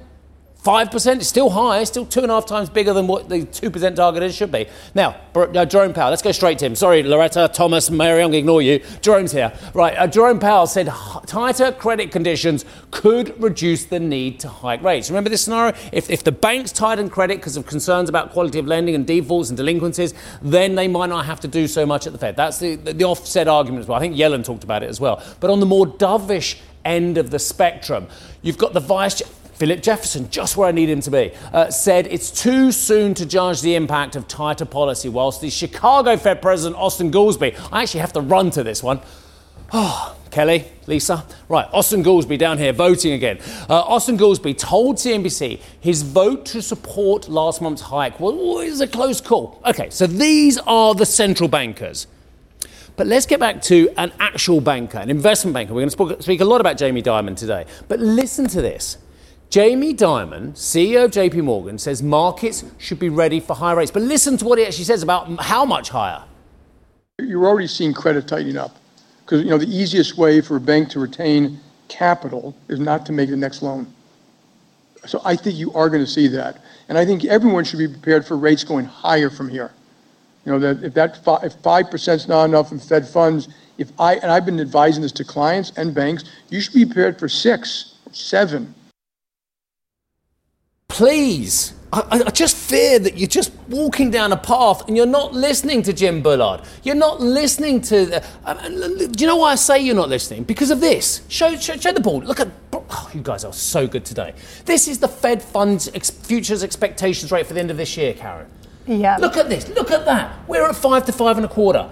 5% 0.67 1.21
is 1.21 1.29
still 1.29 1.51
high, 1.51 1.85
still 1.85 2.05
two 2.05 2.23
and 2.23 2.31
a 2.31 2.35
half 2.35 2.45
times 2.45 2.69
bigger 2.69 2.93
than 2.93 3.07
what 3.07 3.29
the 3.29 3.43
2% 3.43 3.95
target 3.95 4.25
is 4.25 4.35
should 4.35 4.51
be. 4.51 4.67
Now, 4.97 5.15
uh, 5.37 5.65
Jerome 5.65 5.93
Powell, 5.93 6.11
let's 6.11 6.23
go 6.23 6.33
straight 6.33 6.59
to 6.59 6.67
him. 6.67 6.75
Sorry, 6.75 7.05
Loretta, 7.05 7.49
Thomas, 7.55 7.89
Mary, 7.89 8.21
I'm 8.21 8.31
going 8.31 8.33
to 8.33 8.39
ignore 8.39 8.63
you. 8.63 8.81
Jerome's 9.01 9.31
here. 9.31 9.53
Right, 9.75 9.97
uh, 9.97 10.09
Jerome 10.09 10.41
Powell 10.41 10.67
said 10.67 10.93
tighter 11.25 11.71
credit 11.71 12.11
conditions 12.11 12.65
could 12.91 13.41
reduce 13.41 13.85
the 13.85 14.01
need 14.01 14.41
to 14.41 14.49
hike 14.49 14.83
rates. 14.83 15.09
Remember 15.09 15.31
this 15.31 15.43
scenario? 15.43 15.73
If, 15.93 16.11
if 16.11 16.25
the 16.25 16.33
banks 16.33 16.73
tighten 16.73 17.11
credit 17.11 17.37
because 17.37 17.57
of 17.57 17.65
concerns 17.65 18.09
about 18.09 18.33
quality 18.33 18.59
of 18.59 18.67
lending 18.67 18.97
and 18.97 19.07
defaults 19.07 19.51
and 19.51 19.57
delinquencies, 19.57 20.15
then 20.43 20.75
they 20.75 20.89
might 20.89 21.11
not 21.11 21.27
have 21.27 21.39
to 21.41 21.49
do 21.49 21.69
so 21.69 21.87
much 21.87 22.09
at 22.09 22.13
the 22.13 22.19
Fed. 22.19 22.35
That's 22.35 22.59
the, 22.59 22.75
the, 22.75 22.93
the 22.93 23.05
offset 23.05 23.47
argument 23.47 23.83
as 23.83 23.89
well. 23.89 23.99
I 23.99 24.01
think 24.01 24.17
Yellen 24.17 24.45
talked 24.45 24.65
about 24.65 24.83
it 24.83 24.89
as 24.89 24.99
well. 25.01 25.23
But 25.39 25.51
on 25.51 25.61
the 25.61 25.67
more 25.67 25.87
dovish 25.87 26.59
end 26.85 27.19
of 27.19 27.31
the 27.31 27.39
spectrum, 27.39 28.09
you've 28.43 28.59
got 28.59 28.73
the 28.73 28.81
vice 28.81 29.23
Philip 29.57 29.83
Jefferson, 29.83 30.29
just 30.29 30.59
where 30.59 30.69
I 30.69 30.73
need 30.73 30.91
him 30.91 31.01
to 31.01 31.11
be, 31.11 31.33
uh, 31.51 31.71
said 31.71 32.07
it's 32.09 32.31
too 32.31 32.71
soon 32.71 33.15
to 33.15 33.25
judge 33.25 33.63
the 33.63 33.75
impact 33.75 34.15
of 34.15 34.29
tighter 34.29 34.67
policy, 34.67 35.09
whilst 35.09 35.41
the 35.41 35.49
Chicago 35.49 36.19
Fed 36.19 36.43
President 36.43 36.79
Austan 36.79 37.11
Goolsbee, 37.11 37.59
I 37.73 37.83
actually 37.83 38.01
have 38.01 38.13
to 38.13 38.21
run 38.21 38.51
to 38.51 38.63
this 38.63 38.83
one. 38.83 39.01
Oh, 39.73 40.15
Kelly, 40.31 40.67
Lisa. 40.87 41.25
Right, 41.49 41.67
Austan 41.73 42.05
Goolsbee 42.05 42.39
down 42.39 42.59
here 42.59 42.75
voting 42.75 43.15
again. 43.15 43.39
Uh, 43.67 43.83
Austan 43.85 44.19
Goolsbee 44.19 44.59
told 44.59 44.97
CNBC 44.97 45.59
his 45.81 46.03
vote 46.03 46.45
to 46.47 46.61
support 46.61 47.31
last 47.31 47.63
month's 47.63 47.81
hike 47.81 48.21
was 48.21 48.83
a 48.83 48.87
close 48.87 49.23
call. 49.23 49.63
Okay, 49.65 49.89
so 49.89 50.07
these 50.07 50.59
are 50.67 50.95
the 50.95 51.07
central 51.07 51.49
bankers. 51.49 52.07
But 52.97 53.07
let's 53.07 53.25
get 53.25 53.41
back 53.41 53.63
to 53.63 53.89
an 53.97 54.13
actual 54.21 54.61
banker, 54.61 54.99
an 54.99 55.09
investment 55.09 55.55
banker. 55.55 55.73
We're 55.73 55.89
going 55.89 56.17
to 56.17 56.23
speak 56.23 56.43
a 56.43 56.45
lot 56.45 56.61
about 56.61 56.77
Jamie 56.77 57.03
Dimon 57.03 57.37
today. 57.37 57.65
But 57.89 58.01
listen 58.01 58.47
to 58.49 58.61
this. 58.61 58.99
Jamie 59.51 59.95
Dimon, 59.95 60.53
CEO 60.53 61.05
of 61.05 61.13
JP 61.13 61.45
Morgan, 61.45 61.79
says 61.79 62.03
markets 62.03 62.65
should 62.79 62.99
be 62.99 63.09
ready 63.09 63.39
for 63.39 63.55
higher 63.55 63.77
rates. 63.77 63.91
But 63.91 64.03
listen 64.03 64.37
to 64.39 64.45
what 64.45 64.59
he 64.59 64.67
actually 64.67 64.85
says 64.85 65.03
about 65.03 65.41
how 65.41 65.65
much 65.65 65.91
higher. 65.91 66.25
You're 67.19 67.47
already 67.47 67.69
seeing 67.69 67.95
credit 67.95 68.27
tightening 68.27 68.57
up 68.57 68.77
because 69.25 69.43
you 69.43 69.51
know 69.51 69.59
the 69.59 69.69
easiest 69.69 70.19
way 70.19 70.41
for 70.41 70.57
a 70.57 70.61
bank 70.61 70.91
to 70.91 71.01
retain 71.01 71.61
capital 71.89 72.57
is 72.69 72.81
not 72.81 73.07
to 73.07 73.13
make 73.13 73.31
the 73.31 73.37
next 73.37 73.63
loan. 73.63 73.87
So 75.07 75.21
I 75.25 75.37
think 75.37 75.57
you 75.57 75.73
are 75.73 75.89
going 75.89 76.05
to 76.05 76.11
see 76.11 76.27
that, 76.29 76.61
and 76.89 76.99
I 76.99 77.07
think 77.07 77.25
everyone 77.25 77.65
should 77.65 77.79
be 77.79 77.89
prepared 77.89 78.27
for 78.27 78.37
rates 78.37 78.65
going 78.65 78.85
higher 78.85 79.31
from 79.31 79.49
here. 79.49 79.73
You 80.45 80.53
know 80.53 80.59
that 80.59 80.85
if 80.85 80.95
that 80.95 81.19
if 81.45 81.55
five 81.63 81.91
percent 81.91 82.23
is 82.23 82.29
not 82.29 82.45
enough 82.45 82.73
in 82.73 82.81
Fed 82.81 83.07
funds, 83.07 83.49
if 83.79 83.91
I 83.99 84.17
and 84.17 84.31
I've 84.31 84.45
been 84.45 84.61
advising 84.61 85.03
this 85.03 85.13
to 85.13 85.25
clients 85.25 85.73
and 85.77 85.95
banks, 85.95 86.25
you 86.51 86.61
should 86.61 86.75
be 86.75 86.85
prepared 86.85 87.19
for 87.19 87.29
six, 87.29 87.95
seven, 88.13 88.75
Please. 90.89 91.75
I, 91.93 92.23
I, 92.27 92.31
just 92.31 92.57
fear 92.57 92.99
that 92.99 93.17
you're 93.17 93.29
just 93.29 93.53
walking 93.69 94.11
down 94.11 94.33
a 94.33 94.37
path 94.37 94.87
and 94.89 94.97
you're 94.97 95.07
not 95.07 95.33
listening 95.33 95.83
to 95.83 95.93
Jim 95.93 96.21
Bullard. 96.21 96.63
You're 96.83 96.95
not 96.95 97.21
listening 97.21 97.81
to. 97.83 98.07
The, 98.07 98.25
uh, 98.45 98.69
do 98.69 99.13
you 99.19 99.27
know 99.27 99.37
why 99.37 99.53
I 99.53 99.55
say 99.55 99.79
you're 99.81 99.95
not 99.95 100.09
listening? 100.09 100.45
Because 100.45 100.71
of 100.71 100.81
this. 100.81 101.23
Show, 101.29 101.57
show, 101.57 101.77
show 101.77 101.93
the 101.93 102.01
board. 102.01 102.25
Look 102.25 102.41
at. 102.41 102.49
Oh, 102.73 103.11
you 103.15 103.23
guys 103.23 103.45
are 103.45 103.53
so 103.53 103.87
good 103.87 104.05
today. 104.05 104.35
This 104.65 104.89
is 104.89 104.99
the 104.99 105.09
Fed 105.09 105.43
funds 105.43 105.89
ex- 105.95 106.11
futures 106.11 106.63
expectations 106.63 107.31
rate 107.33 107.47
for 107.47 107.55
the 107.55 107.61
end 107.61 107.71
of 107.71 107.77
this 107.77 107.97
year, 107.97 108.13
Karen. 108.15 108.47
Yeah. 108.87 109.17
Look 109.17 109.37
at 109.37 109.49
this. 109.49 109.69
Look 109.69 109.91
at 109.91 110.05
that. 110.05 110.49
We're 110.49 110.69
at 110.69 110.77
five 110.77 111.07
to 111.07 111.13
five 111.13 111.37
and 111.37 111.47
a 111.47 111.49
quarter. 111.49 111.91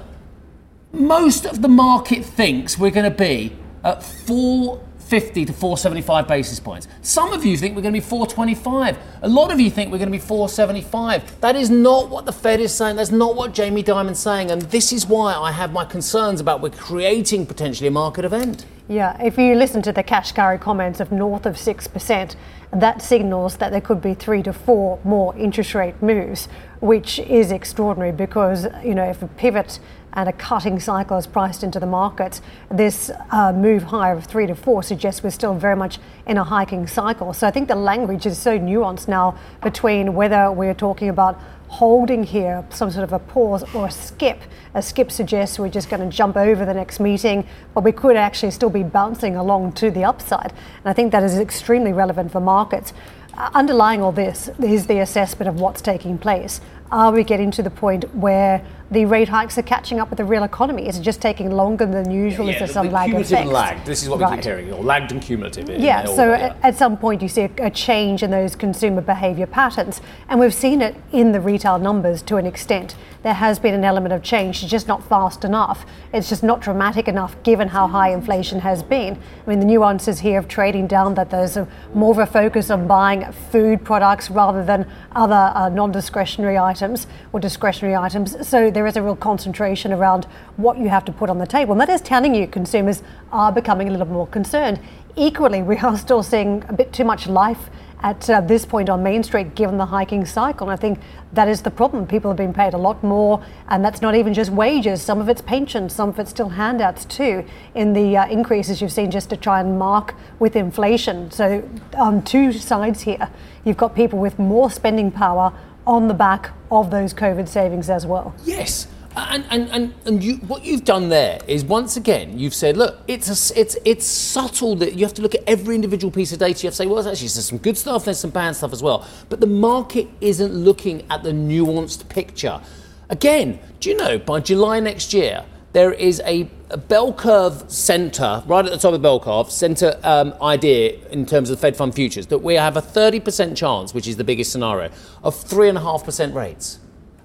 Most 0.93 1.45
of 1.45 1.63
the 1.63 1.69
market 1.69 2.25
thinks 2.25 2.79
we're 2.79 2.91
going 2.91 3.11
to 3.11 3.17
be 3.17 3.57
at 3.83 4.03
four 4.03 4.81
450 5.21 5.45
to 5.45 5.53
475 5.53 6.27
basis 6.27 6.59
points. 6.59 6.89
Some 7.03 7.33
of 7.33 7.45
you 7.45 7.57
think 7.57 7.77
we're 7.77 7.83
going 7.83 7.95
to 7.95 8.01
be 8.01 8.05
425. 8.05 8.99
A 9.23 9.29
lot 9.29 9.53
of 9.53 9.61
you 9.61 9.71
think 9.71 9.93
we're 9.93 9.99
going 9.99 10.11
to 10.11 10.13
be 10.13 10.19
475. 10.19 11.41
That 11.41 11.55
is 11.55 11.71
not 11.71 12.09
what 12.11 12.27
the 12.27 12.33
Fed 12.33 12.59
is 12.59 12.75
saying. 12.75 12.97
That's 12.97 13.13
not 13.13 13.37
what 13.37 13.55
Jamie 13.55 13.85
Dimon's 13.85 14.19
saying. 14.19 14.51
And 14.51 14.63
this 14.63 14.93
is 14.93 15.07
why 15.07 15.35
I 15.35 15.53
have 15.53 15.73
my 15.73 15.85
concerns 15.85 16.41
about 16.41 16.61
we're 16.61 16.71
creating 16.71 17.47
potentially 17.47 17.87
a 17.87 17.93
market 17.93 18.25
event. 18.25 18.67
Yeah, 18.89 19.17
if 19.23 19.39
you 19.39 19.55
listen 19.55 19.83
to 19.83 19.93
the 19.93 20.03
Kashkari 20.03 20.61
comments 20.61 20.99
of 20.99 21.13
north 21.13 21.47
of 21.47 21.55
6%, 21.55 22.37
that 22.73 23.01
signals 23.01 23.57
that 23.59 23.71
there 23.71 23.81
could 23.81 24.03
be 24.03 24.15
three 24.15 24.43
to 24.43 24.53
four 24.53 24.99
more 25.05 25.35
interest 25.37 25.75
rate 25.77 26.03
moves, 26.03 26.49
which 26.81 27.21
is 27.21 27.53
extraordinary 27.53 28.11
because, 28.11 28.67
you 28.85 28.95
know, 28.97 29.05
if 29.05 29.23
a 29.23 29.29
pivot 29.29 29.79
and 30.15 30.29
a 30.29 30.33
cutting 30.33 30.81
cycle 30.81 31.19
is 31.19 31.27
priced 31.27 31.63
into 31.63 31.79
the 31.79 31.87
market, 31.87 32.41
this 32.71 33.11
uh, 33.31 33.53
move 33.53 33.83
higher 33.83 34.15
of 34.17 34.25
three 34.25 34.47
to 34.47 34.55
four 34.55 34.83
suggests 34.83 35.23
we're 35.23 35.31
still 35.31 35.55
very 35.55 35.77
much 35.77 35.99
in 36.27 36.39
a 36.39 36.45
hiking 36.45 36.87
cycle. 36.87 37.33
So 37.33 37.47
I 37.47 37.51
think 37.51 37.69
the 37.69 37.75
language 37.75 38.25
is 38.25 38.39
so 38.39 38.59
nuanced 38.59 39.09
now 39.09 39.37
between 39.63 40.15
whether 40.15 40.51
we're 40.51 40.75
talking 40.75 41.09
about 41.09 41.39
holding 41.69 42.23
here, 42.23 42.65
some 42.71 42.89
sort 42.91 43.03
of 43.03 43.13
a 43.13 43.19
pause 43.19 43.65
or 43.75 43.89
a 43.89 43.91
skip. 43.91 44.41
A 44.75 44.83
skip 44.83 45.11
suggests 45.11 45.59
we're 45.59 45.69
just 45.69 45.91
going 45.91 46.09
to 46.09 46.17
jump 46.17 46.37
over 46.37 46.65
the 46.65 46.75
next 46.75 47.01
meeting, 47.01 47.47
but 47.75 47.83
we 47.83 47.91
could 47.91 48.17
actually 48.17 48.53
still 48.53 48.71
be 48.71 48.85
bouncing 48.85 49.35
along 49.35 49.73
to 49.73 49.91
the 49.91 50.05
upside. 50.05 50.53
And 50.53 50.87
I 50.87 50.93
think 50.93 51.11
that 51.11 51.25
is 51.25 51.37
extremely 51.37 51.93
relevant 51.93 52.31
for 52.31 52.41
markets. 52.41 52.93
Uh, 53.37 53.51
underlying 53.55 54.01
all 54.01 54.13
this 54.13 54.49
is 54.61 54.87
the 54.87 55.01
assessment 55.01 55.49
of 55.49 55.61
what's 55.61 55.83
taking 55.83 56.17
place. 56.17 56.61
Are 56.93 57.11
we 57.11 57.25
getting 57.25 57.51
to 57.53 57.63
the 57.65 57.71
point 57.71 58.15
where 58.15 58.65
the 58.95 59.05
rate 59.05 59.29
hikes 59.29 59.59
are 59.59 59.63
catching 59.63 60.01
up 60.01 60.09
with 60.09 60.17
the 60.17 60.25
real 60.25 60.45
economy? 60.45 60.89
Is 60.89 60.97
it 60.97 61.03
just 61.03 61.21
taking 61.21 61.51
longer 61.51 61.85
than 61.85 62.11
usual? 62.11 62.47
Yeah, 62.47 62.53
is 62.53 62.59
there 62.61 62.69
some 62.69 62.91
lag 62.91 63.07
cumulative 63.07 63.33
effect? 63.33 63.49
lagged. 63.51 63.87
This 63.87 64.03
is 64.03 64.09
what 64.09 64.21
right. 64.21 64.31
we 64.31 64.37
keep 64.37 64.45
hearing, 64.45 64.73
or 64.73 64.83
lagged 64.83 65.13
and 65.13 65.21
cumulative. 65.21 65.69
Yeah, 65.69 66.05
so 66.07 66.31
yeah. 66.31 66.57
at 66.63 66.77
some 66.77 66.97
point 66.97 67.21
you 67.21 67.29
see 67.29 67.43
a, 67.43 67.51
a 67.59 67.71
change 67.71 68.23
in 68.23 68.31
those 68.31 68.57
consumer 68.57 69.01
behaviour 69.01 69.47
patterns, 69.47 70.01
and 70.29 70.41
we've 70.41 70.55
seen 70.55 70.81
it 70.81 70.97
in 71.13 71.33
the 71.33 71.41
retail 71.41 71.79
numbers 71.79 72.23
to 72.23 72.37
an 72.37 72.47
extent. 72.47 72.95
There 73.25 73.35
has 73.35 73.59
been 73.59 73.75
an 73.75 73.85
element 73.85 74.13
of 74.13 74.23
change, 74.23 74.63
it's 74.63 74.71
just 74.71 74.87
not 74.87 75.03
fast 75.09 75.45
enough. 75.45 75.87
It's 76.13 76.29
just 76.29 76.43
not 76.43 76.61
dramatic 76.61 77.09
enough 77.09 77.43
given 77.43 77.69
how 77.69 77.89
high 77.89 78.11
inflation 78.11 78.61
has 78.61 78.83
been. 78.83 79.19
I 79.47 79.51
mean, 79.51 79.61
the 79.61 79.67
nuances 79.67 80.21
here 80.21 80.39
of 80.39 80.47
trading 80.47 80.87
down 80.87 81.15
that 81.15 81.31
there's 81.31 81.57
a, 81.57 81.67
more 81.95 82.13
of 82.13 82.19
a 82.19 82.27
focus 82.27 82.71
on 82.71 82.87
buying 82.87 83.33
food 83.51 83.83
products 83.83 84.31
rather 84.31 84.63
than 84.63 84.87
other 85.13 85.53
uh, 85.55 85.71
non 85.71 85.91
discretionary 85.91 86.59
items 86.59 87.07
or 87.33 87.41
discretionary 87.41 87.97
items. 87.97 88.47
So 88.47 88.71
there 88.71 88.84
is 88.87 88.97
a 88.97 89.03
real 89.03 89.17
concentration 89.17 89.93
around 89.93 90.25
what 90.57 90.79
you 90.79 90.89
have 90.89 91.05
to 91.07 91.13
put 91.13 91.31
on 91.31 91.39
the 91.39 91.47
table. 91.47 91.73
And 91.73 91.81
that 91.81 91.89
is 91.89 92.01
telling 92.01 92.35
you 92.35 92.47
consumers 92.47 93.03
are 93.33 93.53
becoming 93.53 93.89
a 93.89 93.91
little 93.91 94.07
more 94.07 94.27
concerned. 94.27 94.81
Equally, 95.17 95.63
we 95.63 95.77
are 95.79 95.97
still 95.97 96.23
seeing 96.23 96.65
a 96.69 96.73
bit 96.73 96.93
too 96.93 97.05
much 97.05 97.27
life 97.27 97.71
at 98.05 98.29
uh, 98.29 98.41
this 98.43 98.67
point 98.67 98.91
on 98.91 99.03
Main 99.03 99.23
Street, 99.23 99.55
given 99.55 99.79
the 99.79 99.87
hiking 99.87 100.27
cycle. 100.27 100.69
And 100.69 100.79
I 100.79 100.81
think 100.81 100.99
that 101.33 101.49
is 101.49 101.63
the 101.63 101.71
problem. 101.71 102.07
People 102.07 102.31
have 102.31 102.37
been 102.37 102.53
paid 102.53 102.75
a 102.75 102.79
lot 102.79 103.03
more, 103.03 103.43
and 103.69 103.83
that's 103.83 104.03
not 104.03 104.15
even 104.15 104.35
just 104.35 104.51
wages. 104.51 105.01
Some 105.01 105.23
of 105.23 105.31
it's 105.31 105.41
pensions, 105.41 105.95
some 105.95 106.11
of 106.11 106.19
it's 106.19 106.31
still 106.31 106.51
handouts 106.51 107.07
too, 107.07 107.47
in 107.75 107.95
the 107.95 108.19
uh, 108.19 108.29
increases 108.29 108.83
you've 108.83 108.93
seen 108.93 109.11
just 109.11 109.31
to 109.31 109.39
try 109.39 109.59
and 109.61 109.79
mark 109.79 110.15
with 110.39 110.55
inflation. 110.55 111.31
So, 111.31 111.67
on 111.97 112.23
two 112.23 112.53
sides 112.53 113.01
here, 113.01 113.31
you've 113.65 113.79
got 113.79 113.95
people 113.95 114.19
with 114.19 114.39
more 114.39 114.71
spending 114.71 115.11
power 115.11 115.55
on 115.87 116.09
the 116.09 116.15
back 116.15 116.51
of 116.71 116.91
those 116.91 117.15
COVID 117.15 117.49
savings 117.49 117.91
as 117.91 118.07
well. 118.07 118.35
Yes. 118.45 118.89
And, 119.17 119.45
and, 119.51 119.69
and, 119.71 119.95
and 120.07 120.25
you, 120.25 120.37
what 120.39 120.65
you've 120.65 120.85
done 120.85 121.09
there 121.09 121.39
is 121.47 121.65
once 121.65 121.97
again 121.97 122.37
you've 122.37 122.55
said, 122.55 122.77
look, 122.77 122.99
it's 123.07 123.29
a, 123.29 123.61
it's 123.61 123.77
it's 123.85 124.05
subtle 124.05 124.75
that 124.77 124.95
you 124.95 125.05
have 125.05 125.15
to 125.15 125.23
look 125.23 125.37
at 125.37 125.43
every 125.47 125.77
individual 125.77 126.11
piece 126.11 126.33
of 126.33 126.41
data. 126.41 126.63
You 126.63 126.67
have 126.67 126.73
to 126.73 126.77
say, 126.79 126.87
well, 126.87 126.99
actually, 126.99 127.29
there's 127.29 127.49
some 127.49 127.59
good 127.59 127.79
stuff, 127.79 128.05
there's 128.05 128.19
some 128.19 128.31
bad 128.31 128.57
stuff 128.57 128.73
as 128.73 128.83
well. 128.83 129.07
But 129.29 129.41
the 129.41 129.47
market 129.47 130.09
isn't 130.21 130.53
looking 130.53 131.07
at 131.11 131.23
the 131.23 131.31
nuanced 131.31 132.09
picture. 132.09 132.61
Again, 133.09 133.61
do 133.79 133.91
you 133.91 133.97
know 133.97 134.19
by 134.19 134.41
July 134.41 134.81
next 134.81 135.15
year 135.15 135.45
there 135.75 135.93
is 135.93 136.23
a, 136.25 136.49
a 136.71 136.77
bell 136.77 137.13
curve 137.13 137.65
center 137.71 138.43
right 138.47 138.65
at 138.65 138.71
the 138.71 138.79
top 138.79 138.87
of 138.87 138.93
the 138.93 138.99
bell 139.01 139.19
curve 139.19 139.51
center 139.51 139.99
um, 140.05 140.33
idea 140.41 140.97
in 141.11 141.27
terms 141.27 141.51
of 141.51 141.57
the 141.57 141.61
Fed 141.61 141.77
fund 141.77 141.95
futures 141.95 142.29
that 142.29 142.39
we 142.39 142.55
have 142.55 142.77
a 142.77 142.81
30% 142.81 143.57
chance, 143.57 143.93
which 143.93 144.07
is 144.07 144.17
the 144.17 144.25
biggest 144.25 144.53
scenario, 144.53 144.91
of 145.25 145.35
three 145.35 145.69
and 145.69 145.77
a 145.77 145.81
half 145.81 146.05
percent 146.05 146.33
rates. 146.33 146.79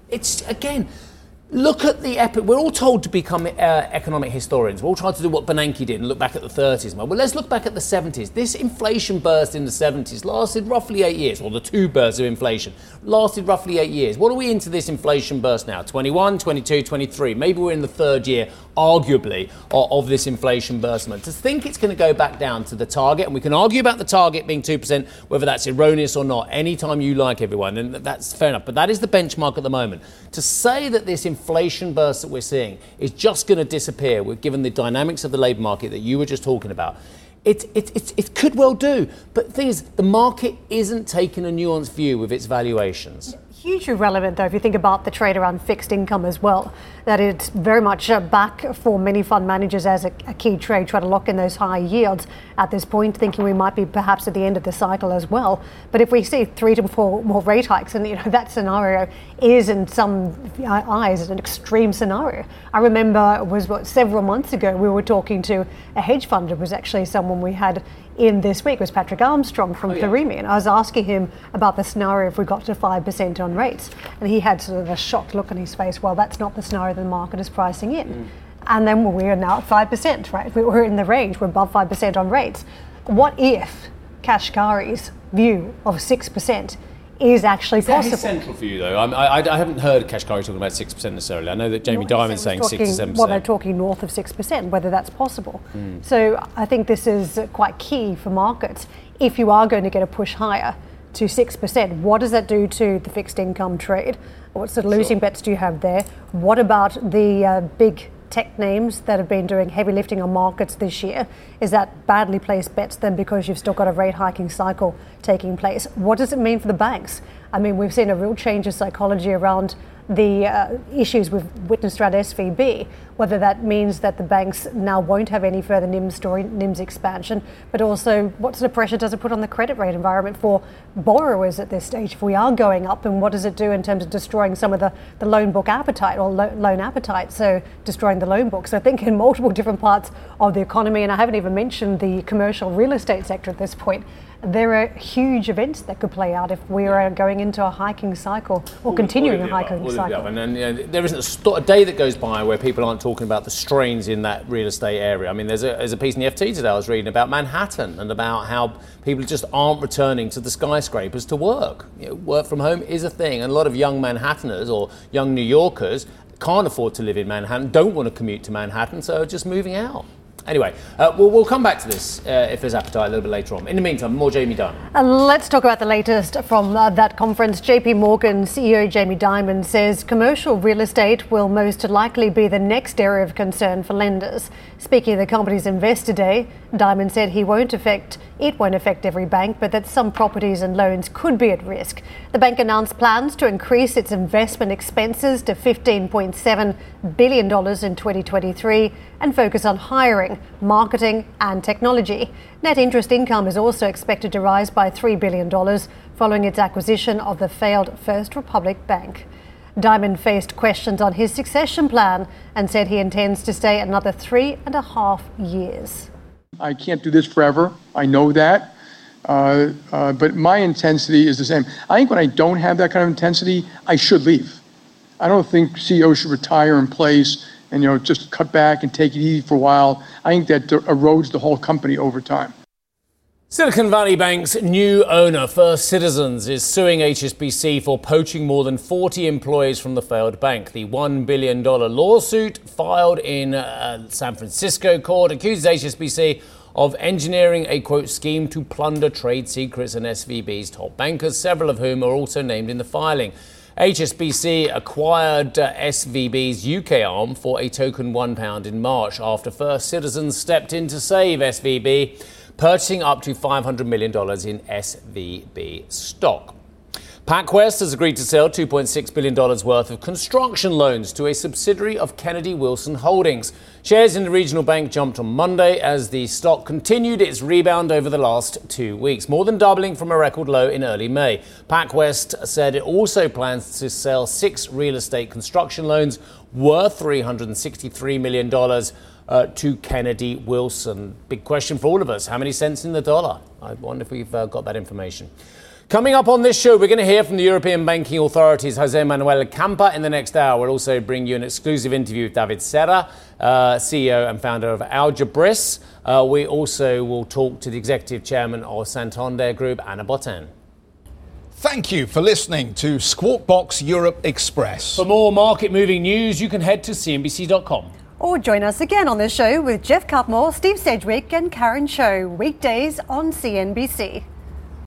It's 0.08 0.42
again 0.48 0.88
Look 1.52 1.84
at 1.84 2.00
the 2.00 2.16
epic. 2.16 2.44
We're 2.44 2.60
all 2.60 2.70
told 2.70 3.02
to 3.02 3.08
become 3.08 3.44
uh, 3.44 3.48
economic 3.50 4.30
historians. 4.30 4.84
We're 4.84 4.88
all 4.90 4.94
trying 4.94 5.14
to 5.14 5.22
do 5.22 5.28
what 5.28 5.46
Bernanke 5.46 5.84
did 5.84 5.90
and 5.96 6.06
look 6.06 6.16
back 6.16 6.36
at 6.36 6.42
the 6.42 6.48
30s. 6.48 6.94
Well, 6.94 7.08
let's 7.08 7.34
look 7.34 7.48
back 7.48 7.66
at 7.66 7.74
the 7.74 7.80
70s. 7.80 8.32
This 8.32 8.54
inflation 8.54 9.18
burst 9.18 9.56
in 9.56 9.64
the 9.64 9.70
70s 9.72 10.24
lasted 10.24 10.68
roughly 10.68 11.02
eight 11.02 11.16
years, 11.16 11.40
or 11.40 11.50
the 11.50 11.58
two 11.58 11.88
bursts 11.88 12.20
of 12.20 12.26
inflation 12.26 12.72
lasted 13.02 13.48
roughly 13.48 13.78
eight 13.78 13.90
years. 13.90 14.16
What 14.16 14.30
are 14.30 14.36
we 14.36 14.48
into 14.48 14.70
this 14.70 14.88
inflation 14.88 15.40
burst 15.40 15.66
now? 15.66 15.82
21, 15.82 16.38
22, 16.38 16.84
23. 16.84 17.34
Maybe 17.34 17.60
we're 17.60 17.72
in 17.72 17.82
the 17.82 17.88
third 17.88 18.28
year, 18.28 18.48
arguably, 18.76 19.50
of, 19.72 20.06
this 20.06 20.28
inflation 20.28 20.80
burst. 20.80 21.08
To 21.08 21.18
think 21.18 21.66
it's 21.66 21.78
going 21.78 21.90
to 21.90 21.98
go 21.98 22.14
back 22.14 22.38
down 22.38 22.62
to 22.66 22.76
the 22.76 22.86
target, 22.86 23.26
and 23.26 23.34
we 23.34 23.40
can 23.40 23.52
argue 23.52 23.80
about 23.80 23.98
the 23.98 24.04
target 24.04 24.46
being 24.46 24.62
2%, 24.62 25.04
whether 25.26 25.46
that's 25.46 25.66
erroneous 25.66 26.14
or 26.14 26.24
not, 26.24 26.46
anytime 26.52 27.00
you 27.00 27.16
like, 27.16 27.42
everyone, 27.42 27.76
and 27.76 27.94
that's 27.96 28.32
fair 28.32 28.50
enough. 28.50 28.64
But 28.64 28.76
that 28.76 28.88
is 28.88 29.00
the 29.00 29.08
benchmark 29.08 29.56
at 29.56 29.64
the 29.64 29.70
moment. 29.70 30.02
To 30.32 30.42
say 30.42 30.88
that 30.88 31.06
this 31.06 31.26
inflation 31.26 31.39
inflation 31.40 31.94
burst 31.94 32.22
that 32.22 32.28
we're 32.28 32.40
seeing 32.40 32.78
is 32.98 33.10
just 33.10 33.46
going 33.46 33.58
to 33.58 33.64
disappear, 33.64 34.22
given 34.36 34.62
the 34.62 34.70
dynamics 34.70 35.24
of 35.24 35.30
the 35.32 35.38
labour 35.38 35.60
market 35.60 35.90
that 35.90 35.98
you 35.98 36.18
were 36.18 36.26
just 36.26 36.44
talking 36.44 36.70
about. 36.70 36.96
It, 37.44 37.64
it, 37.74 37.96
it, 37.96 38.12
it 38.18 38.34
could 38.34 38.54
well 38.54 38.74
do. 38.74 39.08
But 39.32 39.46
the 39.48 39.52
thing 39.52 39.68
is, 39.68 39.82
the 39.82 40.02
market 40.02 40.54
isn't 40.68 41.08
taking 41.08 41.46
a 41.46 41.48
nuanced 41.48 41.94
view 41.94 42.18
with 42.18 42.30
its 42.30 42.44
valuations 42.44 43.34
hugely 43.60 43.92
relevant, 43.92 44.38
though, 44.38 44.46
if 44.46 44.54
you 44.54 44.58
think 44.58 44.74
about 44.74 45.04
the 45.04 45.10
trade 45.10 45.36
around 45.36 45.60
fixed 45.60 45.92
income 45.92 46.24
as 46.24 46.42
well. 46.42 46.72
That 47.04 47.20
it's 47.20 47.50
very 47.50 47.82
much 47.82 48.08
uh, 48.08 48.18
back 48.18 48.74
for 48.74 48.98
many 48.98 49.22
fund 49.22 49.46
managers 49.46 49.84
as 49.84 50.06
a, 50.06 50.12
a, 50.26 50.32
key 50.32 50.56
trade, 50.56 50.88
try 50.88 50.98
to 50.98 51.06
lock 51.06 51.28
in 51.28 51.36
those 51.36 51.56
high 51.56 51.78
yields 51.78 52.26
at 52.56 52.70
this 52.70 52.86
point, 52.86 53.16
thinking 53.16 53.44
we 53.44 53.52
might 53.52 53.76
be 53.76 53.84
perhaps 53.84 54.26
at 54.26 54.32
the 54.32 54.42
end 54.42 54.56
of 54.56 54.62
the 54.62 54.72
cycle 54.72 55.12
as 55.12 55.30
well. 55.30 55.62
But 55.92 56.00
if 56.00 56.10
we 56.10 56.22
see 56.22 56.46
three 56.46 56.74
to 56.74 56.88
four 56.88 57.22
more 57.22 57.42
rate 57.42 57.66
hikes, 57.66 57.94
and 57.94 58.06
you 58.06 58.14
know 58.14 58.22
that 58.26 58.50
scenario 58.50 59.10
is 59.42 59.68
in 59.68 59.86
some 59.86 60.34
eyes 60.66 61.28
an 61.28 61.38
extreme 61.38 61.92
scenario. 61.92 62.46
I 62.72 62.78
remember 62.78 63.36
it 63.40 63.46
was 63.46 63.68
what 63.68 63.86
several 63.86 64.22
months 64.22 64.54
ago 64.54 64.74
we 64.74 64.88
were 64.88 65.02
talking 65.02 65.42
to 65.42 65.66
a 65.96 66.00
hedge 66.00 66.26
fund. 66.26 66.50
It 66.50 66.58
was 66.58 66.72
actually 66.72 67.04
someone 67.04 67.42
we 67.42 67.52
had 67.52 67.82
in 68.20 68.42
this 68.42 68.64
week 68.64 68.80
was 68.80 68.90
Patrick 68.90 69.22
Armstrong 69.22 69.74
from 69.74 69.92
oh, 69.92 69.94
yeah. 69.94 70.00
And 70.38 70.46
I 70.46 70.54
was 70.54 70.66
asking 70.66 71.06
him 71.06 71.32
about 71.54 71.76
the 71.76 71.82
scenario 71.82 72.28
if 72.28 72.36
we 72.36 72.44
got 72.44 72.66
to 72.66 72.74
5% 72.74 73.40
on 73.40 73.54
rates. 73.54 73.90
And 74.20 74.28
he 74.28 74.40
had 74.40 74.60
sort 74.60 74.82
of 74.82 74.90
a 74.90 74.96
shocked 74.96 75.34
look 75.34 75.50
on 75.50 75.56
his 75.56 75.74
face. 75.74 76.02
Well, 76.02 76.14
that's 76.14 76.38
not 76.38 76.54
the 76.54 76.60
scenario 76.62 76.94
the 76.94 77.04
market 77.04 77.40
is 77.40 77.48
pricing 77.48 77.94
in. 77.94 78.08
Mm. 78.08 78.26
And 78.66 78.86
then 78.86 79.14
we 79.14 79.24
are 79.24 79.36
now 79.36 79.58
at 79.58 79.66
5%, 79.66 80.32
right? 80.32 80.54
We're 80.54 80.84
in 80.84 80.96
the 80.96 81.04
range, 81.04 81.40
we're 81.40 81.46
above 81.46 81.72
5% 81.72 82.16
on 82.18 82.28
rates. 82.28 82.66
What 83.06 83.34
if 83.38 83.88
Kashkari's 84.22 85.12
view 85.32 85.74
of 85.86 85.96
6% 85.96 86.76
is 87.20 87.44
actually 87.44 87.80
is 87.80 87.86
possible. 87.86 88.16
central 88.16 88.54
for 88.54 88.64
you, 88.64 88.78
though? 88.78 88.96
I, 88.96 89.40
I, 89.40 89.54
I 89.54 89.56
haven't 89.56 89.78
heard 89.78 90.08
Kashkari 90.08 90.40
talking 90.40 90.56
about 90.56 90.72
6% 90.72 91.12
necessarily. 91.12 91.50
I 91.50 91.54
know 91.54 91.68
that 91.68 91.84
Jamie 91.84 92.04
no, 92.04 92.08
Dimon's 92.08 92.40
saying 92.40 92.60
talking, 92.60 92.86
6 92.86 92.96
to 92.96 93.06
7%. 93.06 93.16
Well, 93.16 93.26
they're 93.26 93.40
talking 93.40 93.76
north 93.76 94.02
of 94.02 94.10
6%, 94.10 94.70
whether 94.70 94.90
that's 94.90 95.10
possible. 95.10 95.62
Mm. 95.74 96.04
So 96.04 96.42
I 96.56 96.64
think 96.64 96.86
this 96.86 97.06
is 97.06 97.38
quite 97.52 97.78
key 97.78 98.14
for 98.14 98.30
markets. 98.30 98.86
If 99.18 99.38
you 99.38 99.50
are 99.50 99.66
going 99.66 99.84
to 99.84 99.90
get 99.90 100.02
a 100.02 100.06
push 100.06 100.34
higher 100.34 100.74
to 101.14 101.24
6%, 101.24 102.00
what 102.00 102.20
does 102.20 102.30
that 102.30 102.48
do 102.48 102.66
to 102.66 102.98
the 103.00 103.10
fixed 103.10 103.38
income 103.38 103.76
trade? 103.76 104.16
What 104.52 104.70
sort 104.70 104.86
of 104.86 104.90
losing 104.90 105.16
sure. 105.16 105.20
bets 105.20 105.42
do 105.42 105.50
you 105.50 105.56
have 105.56 105.80
there? 105.80 106.02
What 106.32 106.58
about 106.58 107.10
the 107.10 107.44
uh, 107.44 107.60
big 107.60 108.10
tech 108.30 108.58
names 108.58 109.00
that 109.02 109.18
have 109.18 109.28
been 109.28 109.46
doing 109.46 109.68
heavy 109.68 109.92
lifting 109.92 110.22
on 110.22 110.32
markets 110.32 110.76
this 110.76 111.02
year? 111.02 111.26
Is 111.60 111.72
that 111.72 112.06
badly 112.06 112.38
placed 112.38 112.74
bets 112.74 112.96
then 112.96 113.16
because 113.16 113.48
you've 113.48 113.58
still 113.58 113.74
got 113.74 113.88
a 113.88 113.92
rate 113.92 114.14
hiking 114.14 114.48
cycle 114.48 114.96
taking 115.20 115.56
place? 115.56 115.86
What 115.96 116.18
does 116.18 116.32
it 116.32 116.38
mean 116.38 116.60
for 116.60 116.68
the 116.68 116.74
banks? 116.74 117.22
I 117.52 117.58
mean, 117.58 117.76
we've 117.76 117.92
seen 117.92 118.08
a 118.08 118.14
real 118.14 118.36
change 118.36 118.66
of 118.66 118.74
psychology 118.74 119.32
around 119.32 119.74
the 120.08 120.46
uh, 120.46 120.78
issues 120.92 121.30
with 121.30 121.44
witness 121.68 121.96
strat 121.96 122.14
SVB, 122.14 122.86
whether 123.20 123.38
that 123.38 123.62
means 123.62 124.00
that 124.00 124.16
the 124.16 124.22
banks 124.22 124.66
now 124.72 124.98
won't 124.98 125.28
have 125.28 125.44
any 125.44 125.60
further 125.60 125.86
NIM 125.86 126.10
story, 126.10 126.42
NIMS 126.42 126.80
expansion, 126.80 127.42
but 127.70 127.82
also 127.82 128.28
what 128.38 128.56
sort 128.56 128.70
of 128.70 128.72
pressure 128.72 128.96
does 128.96 129.12
it 129.12 129.20
put 129.20 129.30
on 129.30 129.42
the 129.42 129.46
credit 129.46 129.76
rate 129.76 129.94
environment 129.94 130.38
for 130.38 130.62
borrowers 130.96 131.60
at 131.60 131.68
this 131.68 131.84
stage 131.84 132.14
if 132.14 132.22
we 132.22 132.34
are 132.34 132.50
going 132.50 132.86
up, 132.86 133.04
and 133.04 133.20
what 133.20 133.32
does 133.32 133.44
it 133.44 133.56
do 133.56 133.72
in 133.72 133.82
terms 133.82 134.02
of 134.02 134.08
destroying 134.08 134.54
some 134.54 134.72
of 134.72 134.80
the, 134.80 134.90
the 135.18 135.26
loan 135.26 135.52
book 135.52 135.68
appetite 135.68 136.18
or 136.18 136.30
lo- 136.30 136.54
loan 136.56 136.80
appetite, 136.80 137.30
so 137.30 137.60
destroying 137.84 138.20
the 138.20 138.24
loan 138.24 138.48
book. 138.48 138.66
So 138.66 138.78
I 138.78 138.80
think 138.80 139.02
in 139.02 139.18
multiple 139.18 139.50
different 139.50 139.80
parts 139.80 140.10
of 140.40 140.54
the 140.54 140.62
economy, 140.62 141.02
and 141.02 141.12
I 141.12 141.16
haven't 141.16 141.34
even 141.34 141.54
mentioned 141.54 142.00
the 142.00 142.22
commercial 142.22 142.70
real 142.70 142.92
estate 142.92 143.26
sector 143.26 143.50
at 143.50 143.58
this 143.58 143.74
point, 143.74 144.02
there 144.42 144.74
are 144.74 144.86
huge 144.88 145.50
events 145.50 145.82
that 145.82 146.00
could 146.00 146.10
play 146.10 146.32
out 146.32 146.50
if 146.50 146.70
we 146.70 146.86
are 146.86 147.10
going 147.10 147.40
into 147.40 147.64
a 147.64 147.70
hiking 147.70 148.14
cycle 148.14 148.64
or 148.84 148.90
all 148.92 148.96
continuing 148.96 149.42
a 149.42 149.46
hiking 149.46 149.90
cycle. 149.90 150.26
And 150.26 150.36
then 150.36 150.54
you 150.54 150.60
know, 150.60 150.72
there 150.86 151.04
isn't 151.04 151.18
a, 151.18 151.22
st- 151.22 151.58
a, 151.58 151.60
day 151.60 151.84
that 151.84 151.98
goes 151.98 152.16
by 152.16 152.42
where 152.42 152.56
people 152.56 152.84
aren't 152.84 153.02
talking 153.02 153.09
about 153.18 153.44
the 153.44 153.50
strains 153.50 154.06
in 154.06 154.22
that 154.22 154.48
real 154.48 154.68
estate 154.68 154.98
area. 154.98 155.28
I 155.28 155.32
mean, 155.32 155.48
there's 155.48 155.64
a, 155.64 155.74
there's 155.76 155.92
a 155.92 155.96
piece 155.96 156.14
in 156.14 156.20
the 156.20 156.26
FT 156.26 156.54
today 156.54 156.68
I 156.68 156.74
was 156.74 156.88
reading 156.88 157.08
about 157.08 157.28
Manhattan 157.28 157.98
and 157.98 158.12
about 158.12 158.46
how 158.46 158.78
people 159.04 159.24
just 159.24 159.44
aren't 159.52 159.82
returning 159.82 160.30
to 160.30 160.40
the 160.40 160.50
skyscrapers 160.50 161.24
to 161.26 161.36
work. 161.36 161.86
You 161.98 162.08
know, 162.08 162.14
work 162.14 162.46
from 162.46 162.60
home 162.60 162.82
is 162.82 163.02
a 163.02 163.10
thing, 163.10 163.42
and 163.42 163.50
a 163.50 163.54
lot 163.54 163.66
of 163.66 163.74
young 163.74 164.00
Manhattaners 164.00 164.68
or 164.68 164.90
young 165.10 165.34
New 165.34 165.42
Yorkers 165.42 166.06
can't 166.40 166.66
afford 166.66 166.94
to 166.94 167.02
live 167.02 167.16
in 167.16 167.28
Manhattan, 167.28 167.70
don't 167.70 167.94
want 167.94 168.08
to 168.08 168.14
commute 168.14 168.42
to 168.44 168.50
Manhattan, 168.50 169.02
so 169.02 169.22
are 169.22 169.26
just 169.26 169.44
moving 169.44 169.74
out. 169.74 170.06
Anyway, 170.46 170.74
uh, 170.98 171.14
we'll, 171.18 171.30
we'll, 171.30 171.44
come 171.44 171.62
back 171.62 171.78
to 171.78 171.88
this 171.88 172.24
uh, 172.26 172.48
if 172.50 172.60
there's 172.60 172.74
appetite 172.74 173.06
a 173.06 173.08
little 173.08 173.22
bit 173.22 173.30
later 173.30 173.54
on. 173.54 173.66
In 173.68 173.76
the 173.76 173.82
meantime, 173.82 174.14
more 174.14 174.30
Jamie 174.30 174.54
Dimon. 174.54 174.74
Let's 174.94 175.48
talk 175.48 175.64
about 175.64 175.78
the 175.78 175.86
latest 175.86 176.42
from 176.44 176.76
uh, 176.76 176.90
that 176.90 177.16
conference. 177.16 177.60
JP 177.60 177.96
Morgan 177.96 178.44
CEO 178.44 178.88
Jamie 178.90 179.16
Dimon 179.16 179.64
says 179.64 180.04
commercial 180.04 180.56
real 180.56 180.80
estate 180.80 181.30
will 181.30 181.48
most 181.48 181.84
likely 181.88 182.30
be 182.30 182.48
the 182.48 182.58
next 182.58 183.00
area 183.00 183.24
of 183.24 183.34
concern 183.34 183.82
for 183.82 183.94
lenders. 183.94 184.50
Speaking 184.78 185.14
of 185.14 185.18
the 185.18 185.26
company's 185.26 185.66
investor 185.66 186.12
day, 186.12 186.48
Dimon 186.72 187.10
said 187.10 187.30
he 187.30 187.44
won't 187.44 187.72
affect 187.72 188.18
it 188.40 188.58
won't 188.58 188.74
affect 188.74 189.04
every 189.04 189.26
bank, 189.26 189.58
but 189.60 189.70
that 189.72 189.86
some 189.86 190.10
properties 190.10 190.62
and 190.62 190.74
loans 190.74 191.10
could 191.12 191.36
be 191.36 191.50
at 191.50 191.62
risk. 191.62 192.00
The 192.32 192.38
bank 192.38 192.58
announced 192.58 192.96
plans 192.96 193.36
to 193.36 193.46
increase 193.46 193.98
its 193.98 194.12
investment 194.12 194.72
expenses 194.72 195.42
to 195.42 195.54
$15.7 195.54 196.76
billion 197.18 197.44
in 197.46 197.50
2023 197.50 198.92
and 199.20 199.36
focus 199.36 199.66
on 199.66 199.76
hiring, 199.76 200.29
marketing, 200.60 201.26
and 201.40 201.62
technology. 201.62 202.30
Net 202.62 202.78
interest 202.78 203.12
income 203.12 203.46
is 203.46 203.56
also 203.56 203.86
expected 203.86 204.32
to 204.32 204.40
rise 204.40 204.70
by 204.70 204.90
$3 204.90 205.18
billion 205.18 205.50
following 206.16 206.44
its 206.44 206.58
acquisition 206.58 207.20
of 207.20 207.38
the 207.38 207.48
failed 207.48 207.98
First 207.98 208.36
Republic 208.36 208.86
Bank. 208.86 209.26
Dimon 209.76 210.18
faced 210.18 210.56
questions 210.56 211.00
on 211.00 211.14
his 211.14 211.32
succession 211.32 211.88
plan 211.88 212.28
and 212.54 212.70
said 212.70 212.88
he 212.88 212.98
intends 212.98 213.42
to 213.44 213.52
stay 213.52 213.80
another 213.80 214.12
three 214.12 214.58
and 214.66 214.74
a 214.74 214.82
half 214.82 215.22
years. 215.38 216.10
I 216.58 216.74
can't 216.74 217.02
do 217.02 217.10
this 217.10 217.26
forever. 217.26 217.72
I 217.94 218.06
know 218.06 218.32
that. 218.32 218.74
Uh, 219.24 219.72
uh, 219.92 220.12
but 220.12 220.34
my 220.34 220.58
intensity 220.58 221.26
is 221.28 221.38
the 221.38 221.44
same. 221.44 221.64
I 221.88 221.98
think 221.98 222.10
when 222.10 222.18
I 222.18 222.26
don't 222.26 222.56
have 222.56 222.78
that 222.78 222.90
kind 222.90 223.02
of 223.02 223.08
intensity, 223.08 223.64
I 223.86 223.96
should 223.96 224.22
leave. 224.22 224.60
I 225.20 225.28
don't 225.28 225.46
think 225.46 225.76
CEOs 225.76 226.20
should 226.20 226.30
retire 226.30 226.78
in 226.78 226.86
place 226.86 227.46
and 227.70 227.82
you 227.82 227.88
know 227.88 227.98
just 227.98 228.30
cut 228.30 228.52
back 228.52 228.82
and 228.82 228.92
take 228.92 229.14
it 229.14 229.18
easy 229.18 229.40
for 229.40 229.54
a 229.54 229.58
while. 229.58 230.04
I 230.24 230.30
think 230.30 230.48
that 230.48 230.66
erodes 230.68 231.30
the 231.32 231.38
whole 231.38 231.56
company 231.56 231.98
over 231.98 232.20
time. 232.20 232.52
Silicon 233.52 233.90
Valley 233.90 234.14
Bank's 234.14 234.54
new 234.62 235.02
owner, 235.06 235.48
First 235.48 235.88
Citizens, 235.88 236.48
is 236.48 236.62
suing 236.62 237.00
HSBC 237.00 237.82
for 237.82 237.98
poaching 237.98 238.46
more 238.46 238.62
than 238.62 238.78
40 238.78 239.26
employees 239.26 239.80
from 239.80 239.96
the 239.96 240.02
failed 240.02 240.38
bank. 240.38 240.70
The 240.70 240.86
$1 240.86 241.26
billion 241.26 241.64
lawsuit 241.64 242.58
filed 242.58 243.18
in 243.18 243.56
uh, 243.56 244.08
San 244.08 244.36
Francisco 244.36 245.00
court 245.00 245.32
accuses 245.32 245.64
HSBC 245.64 246.40
of 246.76 246.94
engineering 247.00 247.66
a 247.68 247.80
quote 247.80 248.08
scheme 248.08 248.46
to 248.46 248.62
plunder 248.62 249.10
trade 249.10 249.48
secrets 249.48 249.96
and 249.96 250.06
SVB's 250.06 250.70
top 250.70 250.96
bankers, 250.96 251.36
several 251.36 251.70
of 251.70 251.78
whom 251.78 252.04
are 252.04 252.12
also 252.12 252.42
named 252.42 252.70
in 252.70 252.78
the 252.78 252.84
filing. 252.84 253.32
HSBC 253.80 254.76
acquired 254.76 255.58
uh, 255.58 255.72
SVB's 255.72 256.68
UK 256.68 257.02
arm 257.10 257.34
for 257.34 257.58
a 257.62 257.70
token 257.70 258.12
£1 258.12 258.66
in 258.66 258.82
March 258.82 259.18
after 259.18 259.50
First 259.50 259.88
Citizens 259.88 260.36
stepped 260.36 260.74
in 260.74 260.86
to 260.88 261.00
save 261.00 261.38
SVB, 261.38 262.22
purchasing 262.58 263.02
up 263.02 263.22
to 263.22 263.30
$500 263.30 263.86
million 263.86 264.10
in 264.10 264.58
SVB 264.58 265.90
stock. 265.90 266.59
PacWest 267.30 267.78
has 267.78 267.92
agreed 267.92 268.16
to 268.16 268.24
sell 268.24 268.50
$2.6 268.50 269.14
billion 269.14 269.36
worth 269.36 269.92
of 269.92 270.00
construction 270.00 270.72
loans 270.72 271.12
to 271.12 271.28
a 271.28 271.32
subsidiary 271.32 271.96
of 271.96 272.16
Kennedy 272.16 272.54
Wilson 272.54 272.96
Holdings. 272.96 273.52
Shares 273.84 274.16
in 274.16 274.24
the 274.24 274.30
regional 274.32 274.64
bank 274.64 274.90
jumped 274.90 275.20
on 275.20 275.26
Monday 275.26 275.78
as 275.78 276.10
the 276.10 276.26
stock 276.26 276.66
continued 276.66 277.22
its 277.22 277.40
rebound 277.40 277.92
over 277.92 278.10
the 278.10 278.18
last 278.18 278.68
two 278.68 278.96
weeks, 278.96 279.28
more 279.28 279.44
than 279.44 279.58
doubling 279.58 279.94
from 279.94 280.10
a 280.10 280.16
record 280.16 280.48
low 280.48 280.68
in 280.68 280.82
early 280.82 281.06
May. 281.06 281.40
PacWest 281.68 282.48
said 282.48 282.74
it 282.74 282.82
also 282.82 283.28
plans 283.28 283.78
to 283.78 283.88
sell 283.88 284.26
six 284.26 284.68
real 284.68 284.96
estate 284.96 285.30
construction 285.30 285.84
loans 285.84 286.18
worth 286.52 286.98
$363 286.98 288.20
million 288.20 288.52
uh, 289.28 289.46
to 289.46 289.76
Kennedy 289.76 290.34
Wilson. 290.34 291.14
Big 291.28 291.44
question 291.44 291.78
for 291.78 291.86
all 291.86 292.02
of 292.02 292.10
us 292.10 292.26
how 292.26 292.38
many 292.38 292.50
cents 292.50 292.84
in 292.84 292.90
the 292.90 293.00
dollar? 293.00 293.40
I 293.62 293.74
wonder 293.74 294.02
if 294.02 294.10
we've 294.10 294.34
uh, 294.34 294.46
got 294.46 294.64
that 294.64 294.74
information. 294.74 295.30
Coming 295.90 296.14
up 296.14 296.28
on 296.28 296.42
this 296.42 296.56
show, 296.56 296.76
we're 296.76 296.86
going 296.86 296.98
to 296.98 297.04
hear 297.04 297.24
from 297.24 297.36
the 297.36 297.42
European 297.42 297.84
Banking 297.84 298.20
Authority's 298.20 298.76
Jose 298.76 299.02
Manuel 299.02 299.44
Campa 299.46 299.92
in 299.92 300.02
the 300.02 300.08
next 300.08 300.36
hour. 300.36 300.60
We'll 300.60 300.70
also 300.70 301.00
bring 301.00 301.26
you 301.26 301.34
an 301.34 301.42
exclusive 301.42 301.92
interview 301.92 302.26
with 302.26 302.34
David 302.34 302.62
Serra, 302.62 303.08
uh, 303.40 303.74
CEO 303.74 304.30
and 304.30 304.40
founder 304.40 304.68
of 304.68 304.82
Algebris. 304.82 305.80
Uh, 306.04 306.24
we 306.30 306.46
also 306.46 307.02
will 307.02 307.24
talk 307.24 307.58
to 307.62 307.70
the 307.70 307.76
executive 307.76 308.22
chairman 308.22 308.62
of 308.62 308.86
Santander 308.86 309.52
Group, 309.52 309.80
Ana 309.84 310.04
Botín. 310.04 310.46
Thank 311.54 311.90
you 311.90 312.06
for 312.06 312.22
listening 312.22 312.72
to 312.74 313.00
Squawk 313.00 313.48
Box 313.48 313.82
Europe 313.82 314.20
Express. 314.22 314.94
For 314.94 315.04
more 315.04 315.32
market 315.32 315.72
moving 315.72 316.02
news, 316.02 316.40
you 316.40 316.48
can 316.48 316.60
head 316.60 316.84
to 316.84 316.92
CNBC.com. 316.92 317.90
Or 318.20 318.38
join 318.38 318.62
us 318.62 318.80
again 318.80 319.08
on 319.08 319.18
the 319.18 319.28
show 319.28 319.60
with 319.60 319.82
Geoff 319.82 320.06
Cutmore, 320.06 320.54
Steve 320.54 320.78
Sedgwick, 320.78 321.32
and 321.32 321.50
Karen 321.50 321.88
Tso, 321.88 322.28
weekdays 322.28 323.00
on 323.08 323.32
CNBC. 323.32 324.22